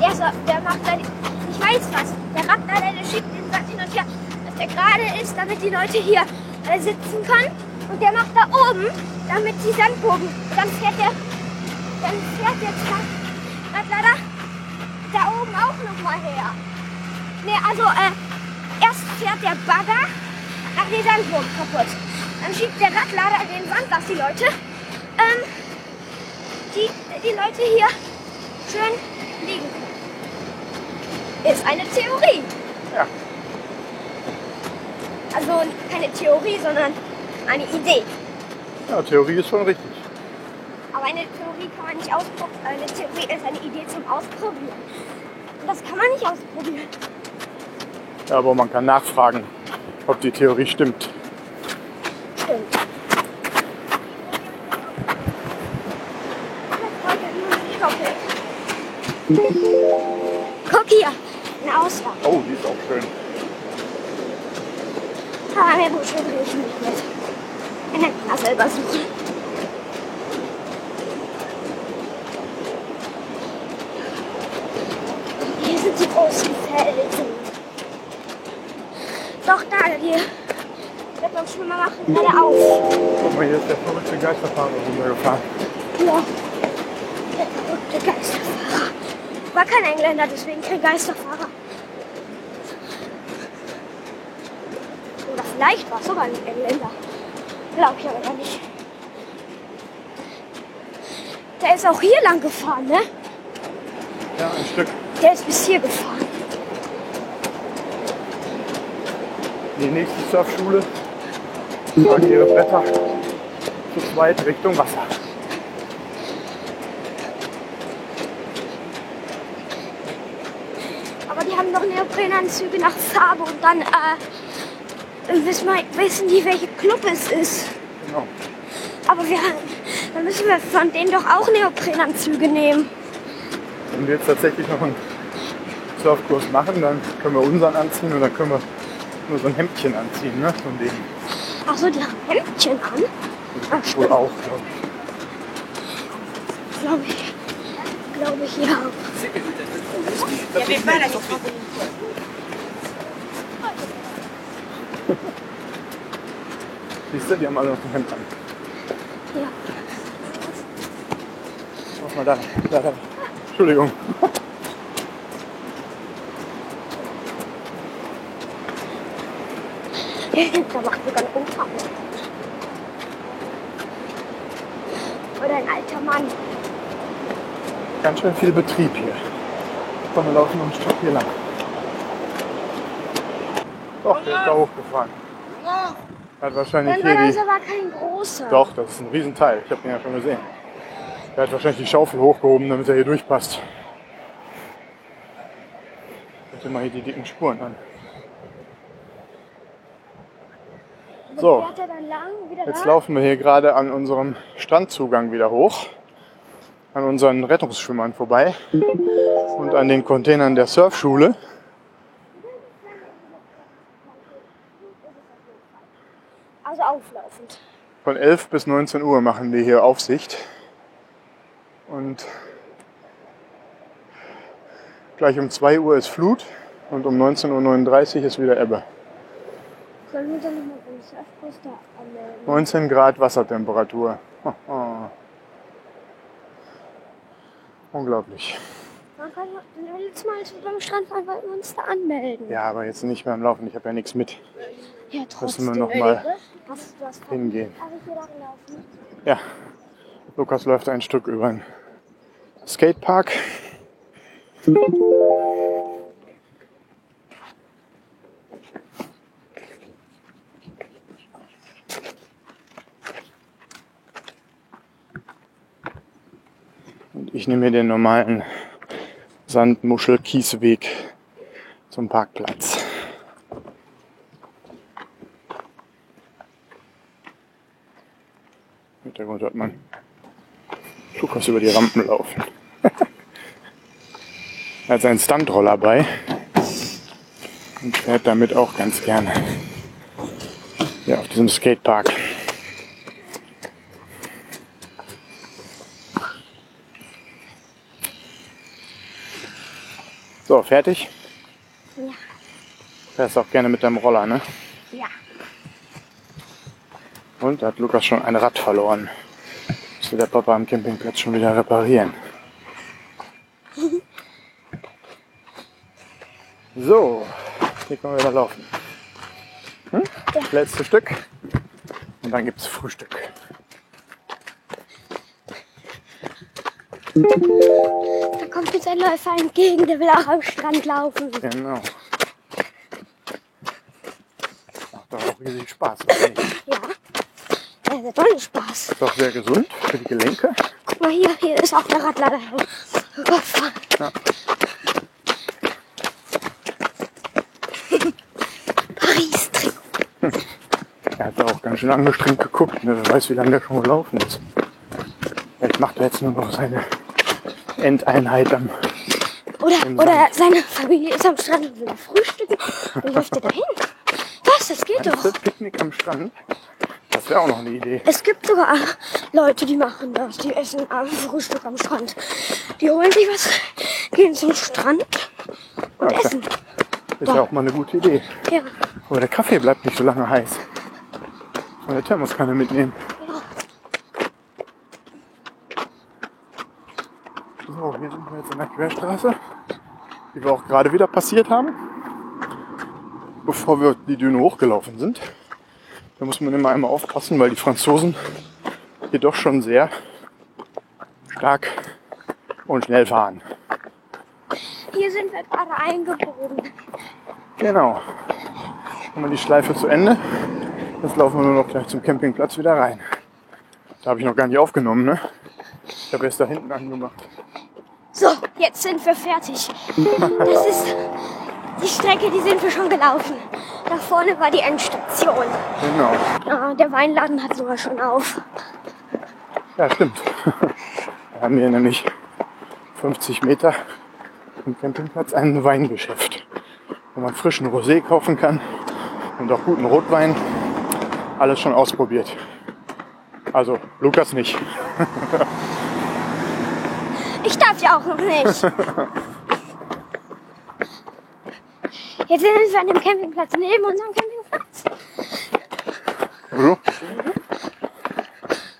Der, 0.00 0.10
so, 0.14 0.24
der 0.46 0.60
macht 0.60 0.86
dann, 0.86 1.00
ich 1.00 1.60
weiß 1.60 1.88
was, 1.92 2.12
der 2.34 2.48
Radlader, 2.48 2.92
der 2.92 3.04
schiebt 3.04 3.34
den 3.34 3.50
Sand 3.50 3.68
hin 3.68 3.80
und 3.80 3.94
her, 3.94 4.04
dass 4.44 4.54
der 4.56 4.66
gerade 4.66 5.22
ist, 5.22 5.36
damit 5.36 5.62
die 5.62 5.70
Leute 5.70 5.98
hier 5.98 6.22
äh, 6.70 6.78
sitzen 6.78 7.22
können. 7.26 7.50
Und 7.90 8.02
der 8.02 8.12
macht 8.12 8.30
da 8.34 8.44
oben, 8.46 8.86
damit 9.28 9.54
die 9.64 9.72
Sandbogen, 9.72 10.28
dann 10.54 10.68
fährt 10.68 10.98
der, 10.98 11.10
dann 12.02 12.16
fährt 12.38 12.58
der 12.62 12.74
Tra- 12.84 13.06
Radlader 13.74 14.16
da 15.12 15.20
oben 15.40 15.54
auch 15.54 15.78
nochmal 15.92 16.18
her. 16.20 16.50
Nee, 17.44 17.58
also 17.68 17.82
äh, 17.82 18.12
erst 18.84 19.04
fährt 19.20 19.42
der 19.42 19.56
Bagger 19.66 20.06
nach 20.76 20.86
den 20.90 21.02
Sandbogen 21.04 21.48
kaputt. 21.56 21.90
Dann 22.42 22.54
schiebt 22.54 22.80
der 22.80 22.88
Radlader 22.88 23.44
den 23.44 23.68
Sand, 23.68 23.86
dass 23.90 24.04
die 24.06 24.14
Leute, 24.14 24.46
ähm, 25.18 25.42
die, 26.74 26.88
die 27.22 27.34
Leute 27.34 27.62
hier 27.74 27.88
schön 28.70 28.94
liegen 29.46 29.68
können. 29.70 31.54
Ist 31.54 31.64
eine 31.66 31.84
Theorie. 31.90 32.42
Ja. 32.94 33.06
Also 35.34 35.62
keine 35.90 36.12
Theorie, 36.12 36.58
sondern 36.62 36.92
eine 37.48 37.64
Idee. 37.64 38.02
ja, 38.90 39.02
Theorie 39.02 39.34
ist 39.36 39.48
schon 39.48 39.62
richtig. 39.62 39.95
Eine 41.08 41.20
Theorie 41.20 41.70
kann 41.76 41.86
man 41.86 41.96
nicht 41.98 42.12
ausprobieren. 42.12 42.50
Eine 42.64 42.86
Theorie 42.86 43.32
ist 43.32 43.46
eine 43.46 43.58
Idee 43.58 43.86
zum 43.86 44.04
Ausprobieren. 44.10 44.74
Und 45.60 45.68
das 45.68 45.84
kann 45.84 45.96
man 45.96 46.08
nicht 46.10 46.26
ausprobieren. 46.26 46.88
Ja, 48.28 48.38
aber 48.38 48.54
man 48.56 48.72
kann 48.72 48.86
nachfragen, 48.86 49.44
ob 50.08 50.20
die 50.20 50.32
Theorie 50.32 50.66
stimmt. 50.66 51.08
Stimmt. 52.36 52.76
Guck 60.70 60.88
hier, 60.88 61.12
eine 61.62 61.80
Auswahl. 61.80 62.14
Oh, 62.24 62.40
die 62.48 62.54
ist 62.54 62.66
auch 62.66 62.74
schön. 62.88 63.04
Aber 65.56 65.76
mehr 65.76 65.90
Busch 65.90 66.12
will 66.14 66.24
ich 66.44 66.54
nicht 66.54 66.80
mit. 66.80 66.94
Wir 67.92 68.00
können 68.00 68.26
mal 68.26 68.38
selber 68.38 68.64
suchen. 68.68 69.00
Hier 75.62 75.78
sind 75.78 75.98
die 75.98 76.08
großen 76.08 76.54
Felsen. 76.68 77.26
Doch, 79.46 79.62
da, 79.70 79.76
hier. 80.00 80.16
Wir 80.16 81.28
beim 81.32 81.46
Schwimmer 81.46 81.76
machen 81.76 82.14
geradeaus. 82.14 82.54
Guck 83.22 83.36
mal, 83.36 83.46
hier 83.46 83.56
ist 83.56 83.68
der 83.68 83.76
verrückte 83.76 84.16
Geisterfahrer 84.16 84.70
runtergefahren. 84.88 85.40
Ja. 86.04 86.22
Der 87.38 87.46
verrückte 87.46 88.10
Geisterfahrer. 88.10 88.90
War 89.54 89.64
kein 89.64 89.84
Engländer, 89.84 90.24
deswegen 90.30 90.60
kein 90.60 90.82
Geisterfahrer. 90.82 91.48
Oder 95.32 95.42
vielleicht 95.54 95.90
war 95.90 96.00
es 96.00 96.06
sogar 96.06 96.24
ein 96.24 96.46
Engländer. 96.46 96.90
Glaub 97.76 97.94
ich 97.98 98.08
aber 98.08 98.34
nicht. 98.34 98.60
Der 101.62 101.74
ist 101.74 101.86
auch 101.86 102.00
hier 102.00 102.22
lang 102.24 102.40
gefahren, 102.40 102.86
ne? 102.86 103.00
Ja, 104.38 104.50
ein 104.50 104.64
Stück. 104.66 104.88
Der 105.22 105.32
ist 105.32 105.46
bis 105.46 105.66
hier 105.66 105.78
gefahren. 105.78 106.15
Die 109.78 109.88
nächste 109.88 110.16
Surfschule 110.30 110.80
tragen 112.02 112.30
ihre 112.30 112.46
Bretter 112.46 112.82
zu 113.94 114.14
zweit 114.14 114.46
Richtung 114.46 114.76
Wasser. 114.78 115.02
Aber 121.28 121.44
die 121.44 121.52
haben 121.52 121.72
doch 121.74 121.84
Neoprenanzüge 121.84 122.78
nach 122.78 122.92
Farbe 122.92 123.42
und 123.42 123.62
dann 123.62 123.82
äh, 123.82 125.46
wissen, 125.46 125.68
wir, 125.68 126.02
wissen 126.02 126.26
die, 126.28 126.42
welche 126.42 126.68
Club 126.78 127.00
es 127.12 127.30
ist. 127.30 127.66
Genau. 128.06 128.26
Aber 129.08 129.28
wir, 129.28 129.38
dann 130.14 130.24
müssen 130.24 130.46
wir 130.46 130.58
von 130.58 130.90
denen 130.90 131.10
doch 131.10 131.24
auch 131.26 131.52
Neoprenanzüge 131.52 132.48
nehmen. 132.48 132.88
Wenn 133.92 134.06
wir 134.06 134.14
jetzt 134.14 134.26
tatsächlich 134.26 134.66
noch 134.68 134.80
einen 134.80 134.94
Surfkurs 136.02 136.44
machen, 136.50 136.80
dann 136.80 136.98
können 137.22 137.34
wir 137.34 137.42
unseren 137.42 137.76
anziehen 137.76 138.12
und 138.14 138.22
dann 138.22 138.34
können 138.34 138.50
wir 138.52 138.60
nur 139.28 139.38
so 139.38 139.48
ein 139.48 139.54
Hemdchen 139.54 139.94
anziehen, 139.94 140.40
ne? 140.40 140.52
Von 140.62 140.78
denen. 140.78 141.04
Ach 141.66 141.76
so, 141.76 141.90
die 141.90 142.02
haben 142.02 142.14
Hemdchen 142.28 142.72
an. 142.72 143.04
Ach, 143.70 143.96
Wohl 143.96 144.12
auch, 144.12 144.30
glaube 144.46 144.62
ich. 144.68 144.76
Glaube 146.82 147.02
ich. 147.06 147.32
Glaube 148.18 148.44
ich, 148.44 148.56
ja. 148.58 148.76
Siehst 157.12 157.30
du, 157.30 157.36
die 157.36 157.46
haben 157.46 157.58
alle 157.58 157.70
noch 157.70 157.84
ein 157.84 157.92
Hemd 157.92 158.12
an. 158.12 158.18
Ja. 159.34 159.48
Mach 162.02 162.14
mal 162.16 162.24
da, 162.24 162.38
da, 162.70 162.80
da. 162.80 162.92
Entschuldigung. 163.48 163.90
Da 170.36 170.80
macht 170.82 171.00
sogar 171.04 171.22
einen 171.22 171.34
Umfang. 171.34 171.66
Oder 175.38 175.54
ein 175.54 175.68
alter 175.68 176.00
Mann. 176.04 176.26
Ganz 178.02 178.20
schön 178.20 178.34
viel 178.34 178.52
Betrieb 178.52 178.90
hier. 178.94 179.12
Wir 180.14 180.32
laufen 180.32 180.58
noch 180.58 180.66
ein 180.66 180.72
Stück 180.72 180.94
hier 181.00 181.12
lang. 181.12 181.24
Doch, 184.02 184.22
der 184.24 184.34
ist 184.34 184.46
da 184.46 184.54
hochgefahren. 184.54 185.10
Hat 186.40 186.54
wahrscheinlich 186.54 186.96
Dann 186.96 187.04
war 187.04 187.10
hier 187.10 187.26
das 187.26 187.34
die... 187.34 187.40
aber 187.40 187.58
kein 187.58 187.92
großer. 187.92 188.48
Doch, 188.48 188.72
das 188.74 188.90
ist 188.90 189.00
ein 189.00 189.08
Riesenteil. 189.08 189.62
Ich 189.64 189.70
habe 189.70 189.82
den 189.82 189.90
ja 189.90 190.00
schon 190.00 190.14
gesehen. 190.14 190.38
Der 191.34 191.44
hat 191.44 191.52
wahrscheinlich 191.52 191.80
die 191.80 191.86
Schaufel 191.86 192.20
hochgehoben, 192.20 192.68
damit 192.68 192.88
er 192.88 192.94
hier 192.94 193.04
durchpasst. 193.04 193.60
Guck 196.52 196.62
dir 196.62 196.68
mal 196.70 196.82
hier 196.82 196.92
die 196.92 197.02
dicken 197.02 197.26
Spuren 197.26 197.60
an. 197.60 197.74
So, 201.38 201.66
jetzt 202.64 202.84
laufen 202.86 203.14
wir 203.14 203.22
hier 203.22 203.36
gerade 203.36 203.74
an 203.74 203.90
unserem 203.90 204.36
Strandzugang 204.56 205.32
wieder 205.32 205.50
hoch. 205.50 205.86
An 206.94 207.04
unseren 207.04 207.44
Rettungsschwimmern 207.44 208.14
vorbei. 208.14 208.54
Und 209.58 209.74
an 209.74 209.88
den 209.88 210.02
Containern 210.02 210.54
der 210.54 210.66
Surfschule. 210.66 211.34
Also 216.64 216.82
auflaufend. 216.82 217.60
Von 218.02 218.16
11 218.16 218.48
bis 218.48 218.66
19 218.66 219.02
Uhr 219.02 219.20
machen 219.20 219.52
die 219.52 219.62
hier 219.62 219.84
Aufsicht. 219.84 220.38
Und 221.88 222.24
gleich 225.18 225.38
um 225.38 225.50
2 225.50 225.80
Uhr 225.80 225.96
ist 225.96 226.06
Flut 226.06 226.46
und 226.90 227.04
um 227.04 227.20
19.39 227.20 228.20
Uhr 228.20 228.24
ist 228.24 228.40
wieder 228.40 228.58
Ebbe. 228.58 228.82
Sollen 228.82 228.84
wir 228.84 228.84
dann 228.84 228.84
nochmal 228.84 228.84
beim 228.84 228.94
Surfkurs 229.34 229.34
da 229.36 230.05
anmelden? 230.05 230.05
19 232.46 232.88
Grad 232.88 233.18
Wassertemperatur. 233.18 234.18
Unglaublich. 237.92 238.58
Man 239.18 239.32
kann 239.32 239.48
letztes 239.98 240.24
Mal, 240.26 240.38
als 240.38 240.54
wir 240.54 240.62
beim 240.62 240.80
Strand 240.80 241.10
waren, 241.10 241.26
wollten 241.26 241.46
wir 241.48 241.54
uns 241.56 241.74
da 241.74 241.82
anmelden. 241.82 242.48
Ja, 242.50 242.62
aber 242.64 242.84
jetzt 242.84 243.02
nicht 243.02 243.24
beim 243.24 243.42
Laufen. 243.42 243.66
Ich 243.66 243.74
habe 243.74 243.88
ja 243.88 243.92
nichts 243.92 244.14
mit. 244.14 244.32
Ja, 245.10 245.20
Müssen 245.20 245.22
wir 245.22 245.28
trotzdem. 245.28 245.72
noch 245.72 245.94
mal 245.94 246.36
Hast 246.68 246.94
du 247.00 247.04
das 247.04 247.20
hingehen. 247.30 247.72
Ja, 249.24 249.38
Lukas 250.36 250.64
läuft 250.64 250.88
ein 250.88 251.00
Stück 251.00 251.26
über 251.28 251.48
den 251.48 251.62
Skatepark. 252.66 253.32
Ich 267.46 267.48
nehme 267.48 267.66
mir 267.66 267.70
den 267.70 267.86
normalen 267.86 268.42
Sandmuschel-Kiesweg 269.46 270.88
zum 271.90 272.08
Parkplatz. 272.08 272.84
Hintergrund 279.04 279.42
hört 279.42 279.54
man 279.54 279.78
Lukas 281.20 281.46
über 281.46 281.60
die 281.60 281.68
Rampen 281.68 282.04
laufen. 282.08 282.42
er 284.88 284.94
hat 284.94 285.02
seinen 285.02 285.20
Stuntroller 285.20 285.78
bei 285.78 286.04
und 287.80 287.96
fährt 287.96 288.26
damit 288.26 288.56
auch 288.56 288.76
ganz 288.76 289.04
gerne. 289.04 289.32
Ja, 291.06 291.20
auf 291.20 291.28
diesem 291.28 291.48
Skatepark. 291.48 292.12
Fertig? 300.66 301.08
Ja. 301.96 302.12
Fährst 303.14 303.38
auch 303.38 303.50
gerne 303.50 303.68
mit 303.68 303.82
deinem 303.82 303.96
Roller, 303.96 304.26
ne? 304.26 304.40
Ja. 304.92 305.06
Und 307.40 307.62
da 307.62 307.68
hat 307.68 307.78
Lukas 307.78 308.04
schon 308.04 308.22
ein 308.22 308.36
Rad 308.36 308.58
verloren. 308.58 309.08
Das 310.00 310.12
will 310.12 310.18
der 310.18 310.26
Papa 310.26 310.54
am 310.54 310.66
Campingplatz 310.66 311.20
schon 311.20 311.34
wieder 311.34 311.56
reparieren. 311.56 312.12
So, 316.78 317.26
hier 317.88 317.96
können 317.96 318.16
wir 318.16 318.20
wieder 318.20 318.32
laufen. 318.32 318.62
Hm? 319.92 320.02
Letztes 320.52 320.86
Stück. 320.86 321.10
Und 322.22 322.30
dann 322.30 322.44
gibt's 322.44 322.66
Frühstück. 322.66 323.16
Da 328.56 328.62
kommt 328.62 328.72
jetzt 328.72 328.88
ein 328.88 328.98
Läufer 328.98 329.36
entgegen, 329.38 329.86
der 329.86 330.00
will 330.00 330.08
auch 330.08 330.26
am 330.26 330.40
Strand 330.40 330.86
laufen. 330.86 331.30
Genau. 331.30 331.82
Macht 334.92 335.04
doch 335.10 335.28
auch 335.28 335.40
riesig 335.40 335.68
Spaß, 335.68 335.98
oder 336.04 336.28
nicht? 336.30 336.64
Ja. 336.64 336.78
Ja, 337.86 338.00
das 338.10 338.16
macht 338.16 338.40
Spaß. 338.40 338.92
Ist 338.92 339.02
auch 339.02 339.12
sehr 339.12 339.30
gesund 339.30 339.66
für 339.82 339.98
die 339.98 340.04
Gelenke. 340.04 340.54
Guck 340.86 341.00
mal 341.02 341.10
hier, 341.10 341.36
hier 341.38 341.62
ist 341.62 341.74
auch 341.74 341.82
der 341.82 342.02
Radlader 342.02 342.40
überfahren. 343.18 343.72
Ja. 343.98 344.10
Paris 348.96 349.50
trinken. 349.52 350.42
Er 351.18 351.26
hat 351.26 351.34
da 351.36 351.44
auch 351.44 351.60
ganz 351.60 351.80
schön 351.80 351.90
angestrengt 351.90 352.40
geguckt. 352.40 352.82
Ne? 352.84 352.96
Wer 353.04 353.14
weiß, 353.16 353.28
wie 353.28 353.34
lange 353.34 353.50
der 353.50 353.60
schon 353.60 353.82
gelaufen 353.82 354.16
ist. 354.16 354.40
Vielleicht 355.58 355.78
macht 355.78 355.98
er 355.98 356.04
jetzt 356.04 356.22
nur 356.22 356.32
noch 356.32 356.50
seine 356.50 356.82
Endeinheit 357.78 358.52
am. 358.52 358.68
Oder, 359.60 359.76
oder 360.02 360.28
seine 360.32 360.62
Familie 360.62 361.14
ist 361.14 361.26
am 361.26 361.36
Strand 361.36 361.66
und 361.66 361.80
will 361.80 361.96
frühstücken. 361.96 362.56
Und 363.02 363.14
läuft 363.14 363.34
er 363.36 363.40
dahin? 363.40 363.62
Was? 364.44 364.68
Das 364.68 364.84
geht 364.84 365.06
doch. 365.06 365.22
du, 365.22 365.32
Picknick 365.32 365.80
am 365.80 365.92
Strand? 365.92 366.32
Das 367.10 367.30
wäre 367.30 367.40
auch 367.40 367.48
noch 367.48 367.58
eine 367.58 367.70
Idee. 367.70 368.02
Es 368.04 368.22
gibt 368.22 368.46
sogar 368.46 368.76
Leute, 369.32 369.64
die 369.64 369.76
machen 369.76 370.12
das. 370.12 370.36
Die 370.38 370.52
essen 370.52 370.86
am 370.90 371.06
Frühstück 371.06 371.64
am 371.64 371.76
Strand. 371.78 372.14
Die 372.80 372.90
holen 372.90 373.10
sich 373.10 373.26
was, 373.32 373.48
gehen 374.12 374.34
zum 374.34 374.54
Strand 374.54 375.06
und 375.98 376.12
Ja, 376.12 376.18
ist 376.18 376.26
essen. 376.26 376.42
Ist 377.18 377.28
ja 377.28 377.40
auch 377.40 377.50
mal 377.50 377.60
eine 377.60 377.72
gute 377.72 377.96
Idee. 377.96 378.22
Ja. 378.50 378.60
Aber 379.08 379.20
der 379.20 379.28
Kaffee 379.28 379.58
bleibt 379.58 379.84
nicht 379.84 379.96
so 379.96 380.04
lange 380.04 380.28
heiß. 380.28 380.50
Und 381.86 381.94
der 381.94 382.04
Thermoskanne 382.04 382.54
mitnehmen. 382.54 382.92
So, 387.66 387.85
hier 387.98 388.10
sind 388.10 388.30
wir 388.30 388.38
jetzt 388.38 388.52
an 388.52 388.58
der 388.58 388.66
Querstraße, 388.66 389.34
die 390.34 390.42
wir 390.42 390.52
auch 390.52 390.64
gerade 390.66 390.92
wieder 390.92 391.06
passiert 391.06 391.48
haben. 391.50 391.74
Bevor 393.44 393.80
wir 393.80 393.94
die 393.94 394.16
Düne 394.16 394.38
hochgelaufen 394.38 394.98
sind. 394.98 395.20
Da 396.18 396.24
muss 396.24 396.40
man 396.40 396.52
immer 396.52 396.70
einmal 396.70 396.90
aufpassen, 396.90 397.38
weil 397.38 397.50
die 397.50 397.56
Franzosen 397.56 398.14
hier 399.10 399.20
doch 399.20 399.34
schon 399.34 399.62
sehr 399.62 399.88
stark 401.28 401.68
und 402.66 402.84
schnell 402.84 403.06
fahren. 403.06 403.42
Hier 404.92 405.10
sind 405.10 405.32
wir 405.32 405.42
gerade 405.44 405.76
eingebogen. 405.76 406.72
Genau. 407.58 408.00
Haben 409.14 409.22
wir 409.22 409.30
die 409.30 409.38
Schleife 409.38 409.74
zu 409.74 409.86
Ende. 409.86 410.16
Jetzt 411.02 411.16
laufen 411.16 411.38
wir 411.38 411.46
nur 411.46 411.62
noch 411.62 411.68
gleich 411.68 411.86
zum 411.86 412.02
Campingplatz 412.02 412.58
wieder 412.58 412.76
rein. 412.76 413.00
Da 414.02 414.10
habe 414.10 414.20
ich 414.20 414.26
noch 414.26 414.34
gar 414.34 414.46
nicht 414.46 414.58
aufgenommen, 414.58 415.04
ne? 415.04 415.20
Ich 415.86 416.12
habe 416.12 416.24
erst 416.24 416.40
da 416.40 416.46
hinten 416.46 416.72
angemacht. 416.72 417.28
So, 418.16 418.28
jetzt 418.58 418.80
sind 418.80 419.04
wir 419.04 419.14
fertig. 419.14 419.68
Das 420.38 420.66
ist 420.66 420.96
die 421.82 421.86
Strecke, 421.86 422.30
die 422.30 422.40
sind 422.40 422.62
wir 422.62 422.70
schon 422.70 422.88
gelaufen. 422.88 423.34
Da 423.86 423.96
vorne 423.96 424.40
war 424.40 424.50
die 424.50 424.60
Endstation. 424.60 425.44
Genau. 425.82 426.12
Ja, 426.46 426.72
der 426.72 426.90
Weinladen 426.90 427.42
hat 427.42 427.54
sogar 427.54 427.76
schon 427.76 428.00
auf. 428.00 428.40
Ja, 429.76 429.90
stimmt. 429.90 430.16
Wir 431.34 431.42
haben 431.42 431.58
hier 431.58 431.68
nämlich 431.68 432.06
50 433.02 433.42
Meter 433.42 433.74
vom 434.64 434.80
Campingplatz 434.80 435.34
ein 435.34 435.62
Weingeschäft, 435.62 436.46
wo 437.14 437.20
man 437.20 437.34
frischen 437.34 437.70
Rosé 437.70 438.00
kaufen 438.00 438.38
kann 438.38 438.62
und 439.38 439.52
auch 439.52 439.60
guten 439.66 439.84
Rotwein. 439.84 440.34
Alles 441.38 441.60
schon 441.60 441.74
ausprobiert. 441.74 442.34
Also 443.52 443.78
Lukas 444.00 444.32
nicht. 444.32 444.56
Darf 447.66 447.82
ja 447.82 447.96
auch 447.98 448.04
noch 448.04 448.18
nicht. 448.18 448.62
Jetzt 452.28 452.40
sind 452.40 452.72
wir 452.72 452.80
an 452.80 452.86
dem 452.86 453.00
Campingplatz 453.00 453.52
neben 453.58 453.84
unserem 453.84 454.12
Campingplatz. 454.14 454.84
So. 456.52 456.78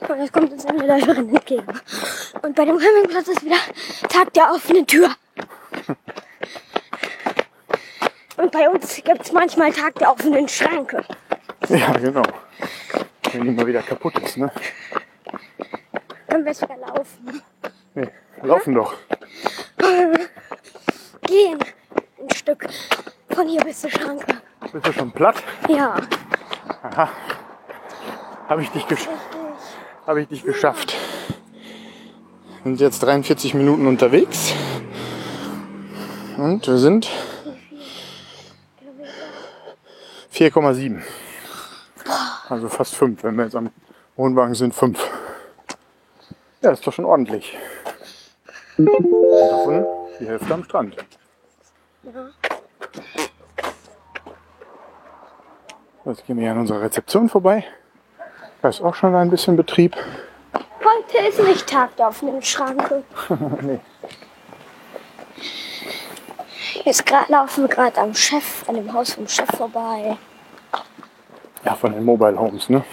Und 0.09 0.21
jetzt 0.21 0.33
kommt 0.33 0.53
uns 0.53 0.65
eine 0.67 0.87
Läuferin 0.87 1.35
entgegen. 1.35 1.67
Und 2.43 2.55
bei 2.55 2.65
dem 2.65 2.79
Campingplatz 2.79 3.29
ist 3.29 3.45
wieder 3.45 3.57
Tag 4.09 4.33
der 4.35 4.53
offenen 4.53 4.87
Tür. 4.87 5.11
Und 8.37 8.53
bei 8.53 8.69
uns 8.69 9.03
gibt 9.03 9.23
es 9.23 9.33
manchmal 9.33 9.73
Tag 9.73 9.97
der 9.97 10.13
offenen 10.13 10.49
Schranke. 10.49 11.05
Ja, 11.69 11.93
genau. 11.93 12.23
Wenn 13.33 13.43
die 13.43 13.51
mal 13.51 13.67
wieder 13.67 13.83
kaputt 13.83 14.17
ist, 14.21 14.37
ne? 14.37 14.53
Dann 16.29 16.45
wir 16.45 16.53
wieder 16.55 16.77
laufen. 16.77 17.43
Nee, 17.95 18.09
laufen 18.47 18.75
doch. 18.75 18.95
Gehen 21.23 21.59
ein 22.21 22.31
Stück 22.35 22.67
von 23.31 23.49
hier 23.49 23.61
bis 23.63 23.81
zur 23.81 23.91
Schranke. 23.91 24.37
Bist 24.73 24.87
du 24.87 24.93
schon 24.93 25.11
platt? 25.13 25.37
Ja. 25.69 25.97
Aha. 26.83 27.09
Habe 28.49 28.63
ich, 28.63 28.71
dich 28.71 28.87
gesch 28.87 29.09
hab 30.07 30.17
ich 30.17 30.29
dich 30.29 30.45
geschafft. 30.45 30.97
Wir 32.63 32.71
sind 32.71 32.81
jetzt 32.81 33.01
43 33.01 33.55
Minuten 33.55 33.87
unterwegs. 33.87 34.53
Und 36.37 36.67
wir 36.67 36.79
sind 36.79 37.09
4,7. 40.33 41.03
Also 42.49 42.69
fast 42.69 42.95
5. 42.95 43.25
Wenn 43.25 43.37
wir 43.37 43.45
jetzt 43.45 43.57
am 43.57 43.71
Wohnwagen 44.17 44.55
sind, 44.55 44.75
5. 44.75 44.99
Ja, 46.63 46.71
das 46.71 46.81
ist 46.81 46.87
doch 46.87 46.93
schon 46.93 47.05
ordentlich. 47.05 47.57
Und 48.79 48.87
davon 48.87 49.87
die 50.21 50.27
Hälfte 50.27 50.55
am 50.55 50.65
Strand. 50.65 50.97
ja. 52.03 52.29
Jetzt 56.05 56.25
gehen 56.25 56.37
wir 56.37 56.43
hier 56.43 56.53
an 56.53 56.59
unserer 56.59 56.83
Rezeption 56.83 57.29
vorbei. 57.29 57.65
Da 58.63 58.69
ist 58.69 58.81
auch 58.81 58.95
schon 58.95 59.15
ein 59.17 59.29
bisschen 59.29 59.57
Betrieb. 59.57 59.97
Heute 60.55 61.27
ist 61.27 61.43
nicht 61.43 61.67
Tag 61.67 61.97
der 61.97 62.09
offenen 62.09 62.41
Schranke. 62.43 63.03
nee. 63.63 63.81
Jetzt 66.85 67.05
grad, 67.05 67.29
laufen 67.29 67.65
wir 67.65 67.69
gerade 67.69 68.01
am 68.01 68.15
Chef, 68.15 68.69
an 68.69 68.77
dem 68.77 68.93
Haus 68.93 69.15
vom 69.15 69.27
Chef 69.27 69.49
vorbei. 69.57 70.17
Ja, 71.65 71.75
von 71.75 71.93
den 71.93 72.05
Mobile 72.05 72.39
Homes, 72.39 72.69
ne? 72.69 72.85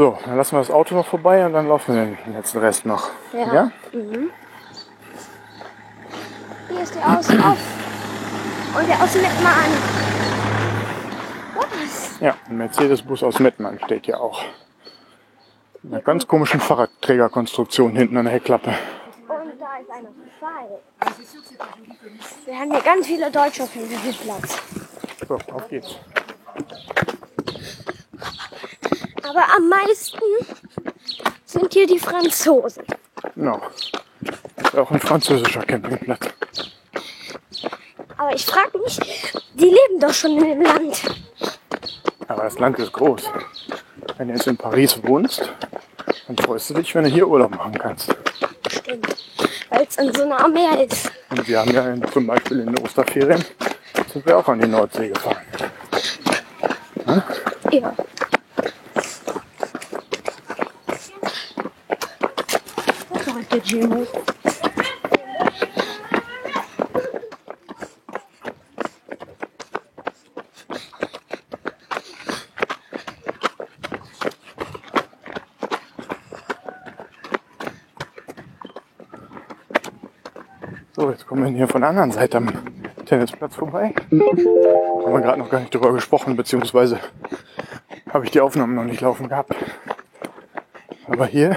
So, 0.00 0.16
dann 0.24 0.38
lassen 0.38 0.52
wir 0.52 0.60
das 0.60 0.70
Auto 0.70 0.94
noch 0.94 1.06
vorbei 1.06 1.44
und 1.44 1.52
dann 1.52 1.68
laufen 1.68 1.94
wir 1.94 2.16
den 2.24 2.32
letzten 2.32 2.56
Rest 2.56 2.86
noch. 2.86 3.10
Ja. 3.34 3.52
ja? 3.52 3.70
Hier 6.70 6.82
ist 6.82 6.94
der 6.94 7.18
Auslauf. 7.18 7.58
Und 8.78 8.88
der 8.88 9.02
aus 9.02 9.14
Mettmann. 9.14 9.70
Was? 11.54 12.18
Ja, 12.18 12.34
ein 12.48 12.56
Mercedes-Bus 12.56 13.22
aus 13.22 13.40
Mettmann 13.40 13.78
steht 13.84 14.06
hier 14.06 14.18
auch. 14.18 14.42
Mit 15.82 15.92
einer 15.92 16.00
ganz 16.00 16.26
komischen 16.26 16.60
Fahrradträgerkonstruktion 16.60 17.94
hinten 17.94 18.16
an 18.16 18.24
der 18.24 18.32
Heckklappe. 18.32 18.70
Und 18.70 18.78
da 19.28 19.76
ist 19.82 19.90
eine 19.90 20.08
Fall. 20.40 20.80
Wir 22.46 22.58
haben 22.58 22.70
hier 22.70 22.80
ganz 22.80 23.06
viele 23.06 23.30
Deutsche 23.30 23.64
auf 23.64 23.72
dem 23.74 23.86
Platz. 23.86 24.62
So, 25.28 25.34
auf 25.34 25.68
geht's. 25.68 25.94
Aber 29.30 29.44
am 29.56 29.68
meisten 29.68 30.18
sind 31.44 31.72
hier 31.72 31.86
die 31.86 32.00
Franzosen. 32.00 32.82
Genau. 33.36 33.60
Ist 34.56 34.76
auch 34.76 34.90
ein 34.90 34.98
französischer 34.98 35.62
Campingplatz. 35.62 36.30
Aber 38.16 38.34
ich 38.34 38.44
frage 38.44 38.76
mich, 38.78 38.98
die 39.54 39.66
leben 39.66 40.00
doch 40.00 40.12
schon 40.12 40.32
in 40.32 40.44
dem 40.44 40.62
Land. 40.62 41.02
Aber 42.26 42.42
das 42.42 42.58
Land 42.58 42.80
ist 42.80 42.92
groß. 42.92 43.30
Wenn 44.18 44.28
du 44.28 44.34
jetzt 44.34 44.48
in 44.48 44.56
Paris 44.56 45.00
wohnst, 45.04 45.48
dann 46.26 46.36
freust 46.36 46.70
du 46.70 46.74
dich, 46.74 46.92
wenn 46.96 47.04
du 47.04 47.10
hier 47.10 47.28
Urlaub 47.28 47.54
machen 47.54 47.78
kannst. 47.78 48.12
Stimmt. 48.68 49.16
Weil 49.68 49.86
es 49.88 49.96
in 49.96 50.12
so 50.12 50.22
einer 50.24 50.48
Meer 50.48 50.84
ist. 50.84 51.12
Und 51.30 51.46
wir 51.46 51.60
haben 51.60 51.72
ja 51.72 51.88
in, 51.88 52.04
zum 52.10 52.26
Beispiel 52.26 52.60
in 52.60 52.74
den 52.74 52.84
Osterferien 52.84 53.44
sind 54.12 54.26
wir 54.26 54.38
auch 54.38 54.48
an 54.48 54.60
die 54.60 54.66
Nordsee 54.66 55.08
gefahren. 55.08 55.44
Ja. 57.70 57.94
Heute 63.52 63.66
Jimmy. 63.66 64.06
So, 80.92 81.10
jetzt 81.10 81.26
kommen 81.26 81.44
wir 81.44 81.50
hier 81.50 81.66
von 81.66 81.80
der 81.80 81.90
anderen 81.90 82.12
Seite 82.12 82.36
am 82.36 82.52
Tennisplatz 83.04 83.56
vorbei. 83.56 83.94
Haben 84.12 85.12
wir 85.12 85.20
gerade 85.22 85.40
noch 85.40 85.50
gar 85.50 85.58
nicht 85.58 85.74
drüber 85.74 85.92
gesprochen, 85.92 86.36
beziehungsweise 86.36 87.00
habe 88.12 88.24
ich 88.26 88.30
die 88.30 88.40
Aufnahmen 88.40 88.76
noch 88.76 88.84
nicht 88.84 89.00
laufen 89.00 89.28
gehabt. 89.28 89.56
Aber 91.08 91.26
hier 91.26 91.56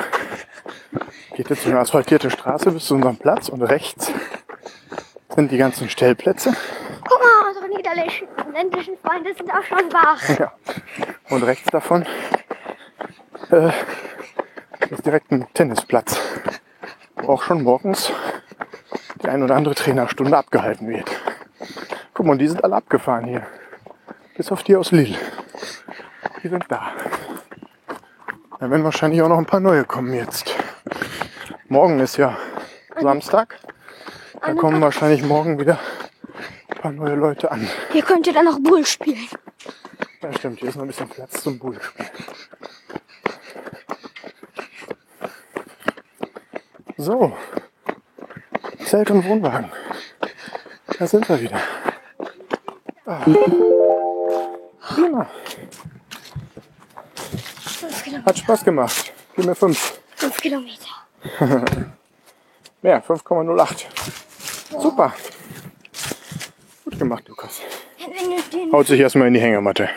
geht 1.36 1.50
jetzt 1.50 1.66
eine 1.66 1.80
asphaltierte 1.80 2.30
Straße 2.30 2.72
bis 2.72 2.86
zu 2.86 2.96
unserem 2.96 3.18
Platz 3.18 3.50
und 3.50 3.62
rechts 3.62 4.12
sind 5.36 5.52
die 5.52 5.58
ganzen 5.58 5.90
Stellplätze. 5.90 6.54
Guck 7.08 7.20
mal, 7.20 7.50
unsere 7.50 7.70
niederländischen 7.70 8.28
ländlichen 8.54 8.98
Freunde 9.04 9.34
sind 9.36 9.50
auch 9.52 9.64
schon 9.64 9.92
wach. 9.92 10.40
Ja. 10.40 10.54
Und 11.30 11.44
rechts 11.44 11.70
davon 11.72 12.06
äh, 13.52 13.72
ist 14.90 15.06
direkt 15.06 15.32
ein 15.32 15.48
Tennisplatz, 15.54 16.20
wo 17.16 17.34
auch 17.34 17.44
schon 17.44 17.64
morgens 17.64 18.12
die 19.22 19.30
ein 19.30 19.42
oder 19.42 19.56
andere 19.56 19.76
Trainerstunde 19.76 20.38
abgehalten 20.38 20.88
wird. 20.88 21.10
Guck 22.14 22.26
mal, 22.28 22.38
die 22.38 22.48
sind 22.48 22.64
alle 22.64 22.76
abgefahren 22.76 23.26
hier. 23.26 23.46
Bis 24.38 24.52
auf 24.52 24.64
die 24.64 24.76
aus 24.76 24.92
Lille. 24.92 25.18
Die 26.44 26.48
sind 26.48 26.66
da. 26.70 26.92
Da 28.60 28.70
werden 28.70 28.84
wahrscheinlich 28.84 29.22
auch 29.22 29.30
noch 29.30 29.38
ein 29.38 29.46
paar 29.46 29.60
neue 29.60 29.84
kommen 29.84 30.14
jetzt. 30.14 30.53
Morgen 31.74 32.00
ist 32.02 32.18
ja 32.18 32.38
Samstag. 33.02 33.58
Da 34.40 34.54
kommen 34.54 34.80
wahrscheinlich 34.80 35.24
morgen 35.24 35.58
wieder 35.58 35.80
ein 36.68 36.78
paar 36.78 36.92
neue 36.92 37.16
Leute 37.16 37.50
an. 37.50 37.68
Hier 37.92 38.04
könnt 38.04 38.28
ihr 38.28 38.34
dann 38.34 38.46
noch 38.46 38.60
Bull 38.60 38.86
spielen. 38.86 39.28
Ja, 40.22 40.32
stimmt, 40.34 40.60
hier 40.60 40.70
ist 40.70 40.76
noch 40.76 40.84
ein 40.84 40.90
bisschen 40.90 41.10
Platz 41.10 41.42
zum 41.42 41.58
Bullspiel. 41.58 42.06
So. 46.98 47.36
Zelt 48.86 49.10
und 49.10 49.26
Wohnwagen. 49.26 49.72
Da 51.00 51.08
sind 51.08 51.28
wir 51.28 51.42
wieder. 51.42 51.60
Ah. 53.08 53.26
Fünf 57.64 58.04
Kilometer. 58.04 58.26
Hat 58.28 58.38
Spaß 58.38 58.64
gemacht. 58.64 59.12
Gib 59.36 59.46
mir 59.46 59.56
5. 59.56 60.00
Fünf 60.18 60.38
Kilometer. 60.38 60.93
Ja, 62.84 62.98
5,08. 62.98 63.86
Super. 64.78 65.14
Gut 66.84 67.00
gemacht, 67.00 67.24
Lukas. 67.30 67.62
Haut 68.74 68.88
sich 68.88 69.00
erstmal 69.00 69.30
in 69.30 69.36
die 69.36 69.40
Hängematte. 69.40 69.88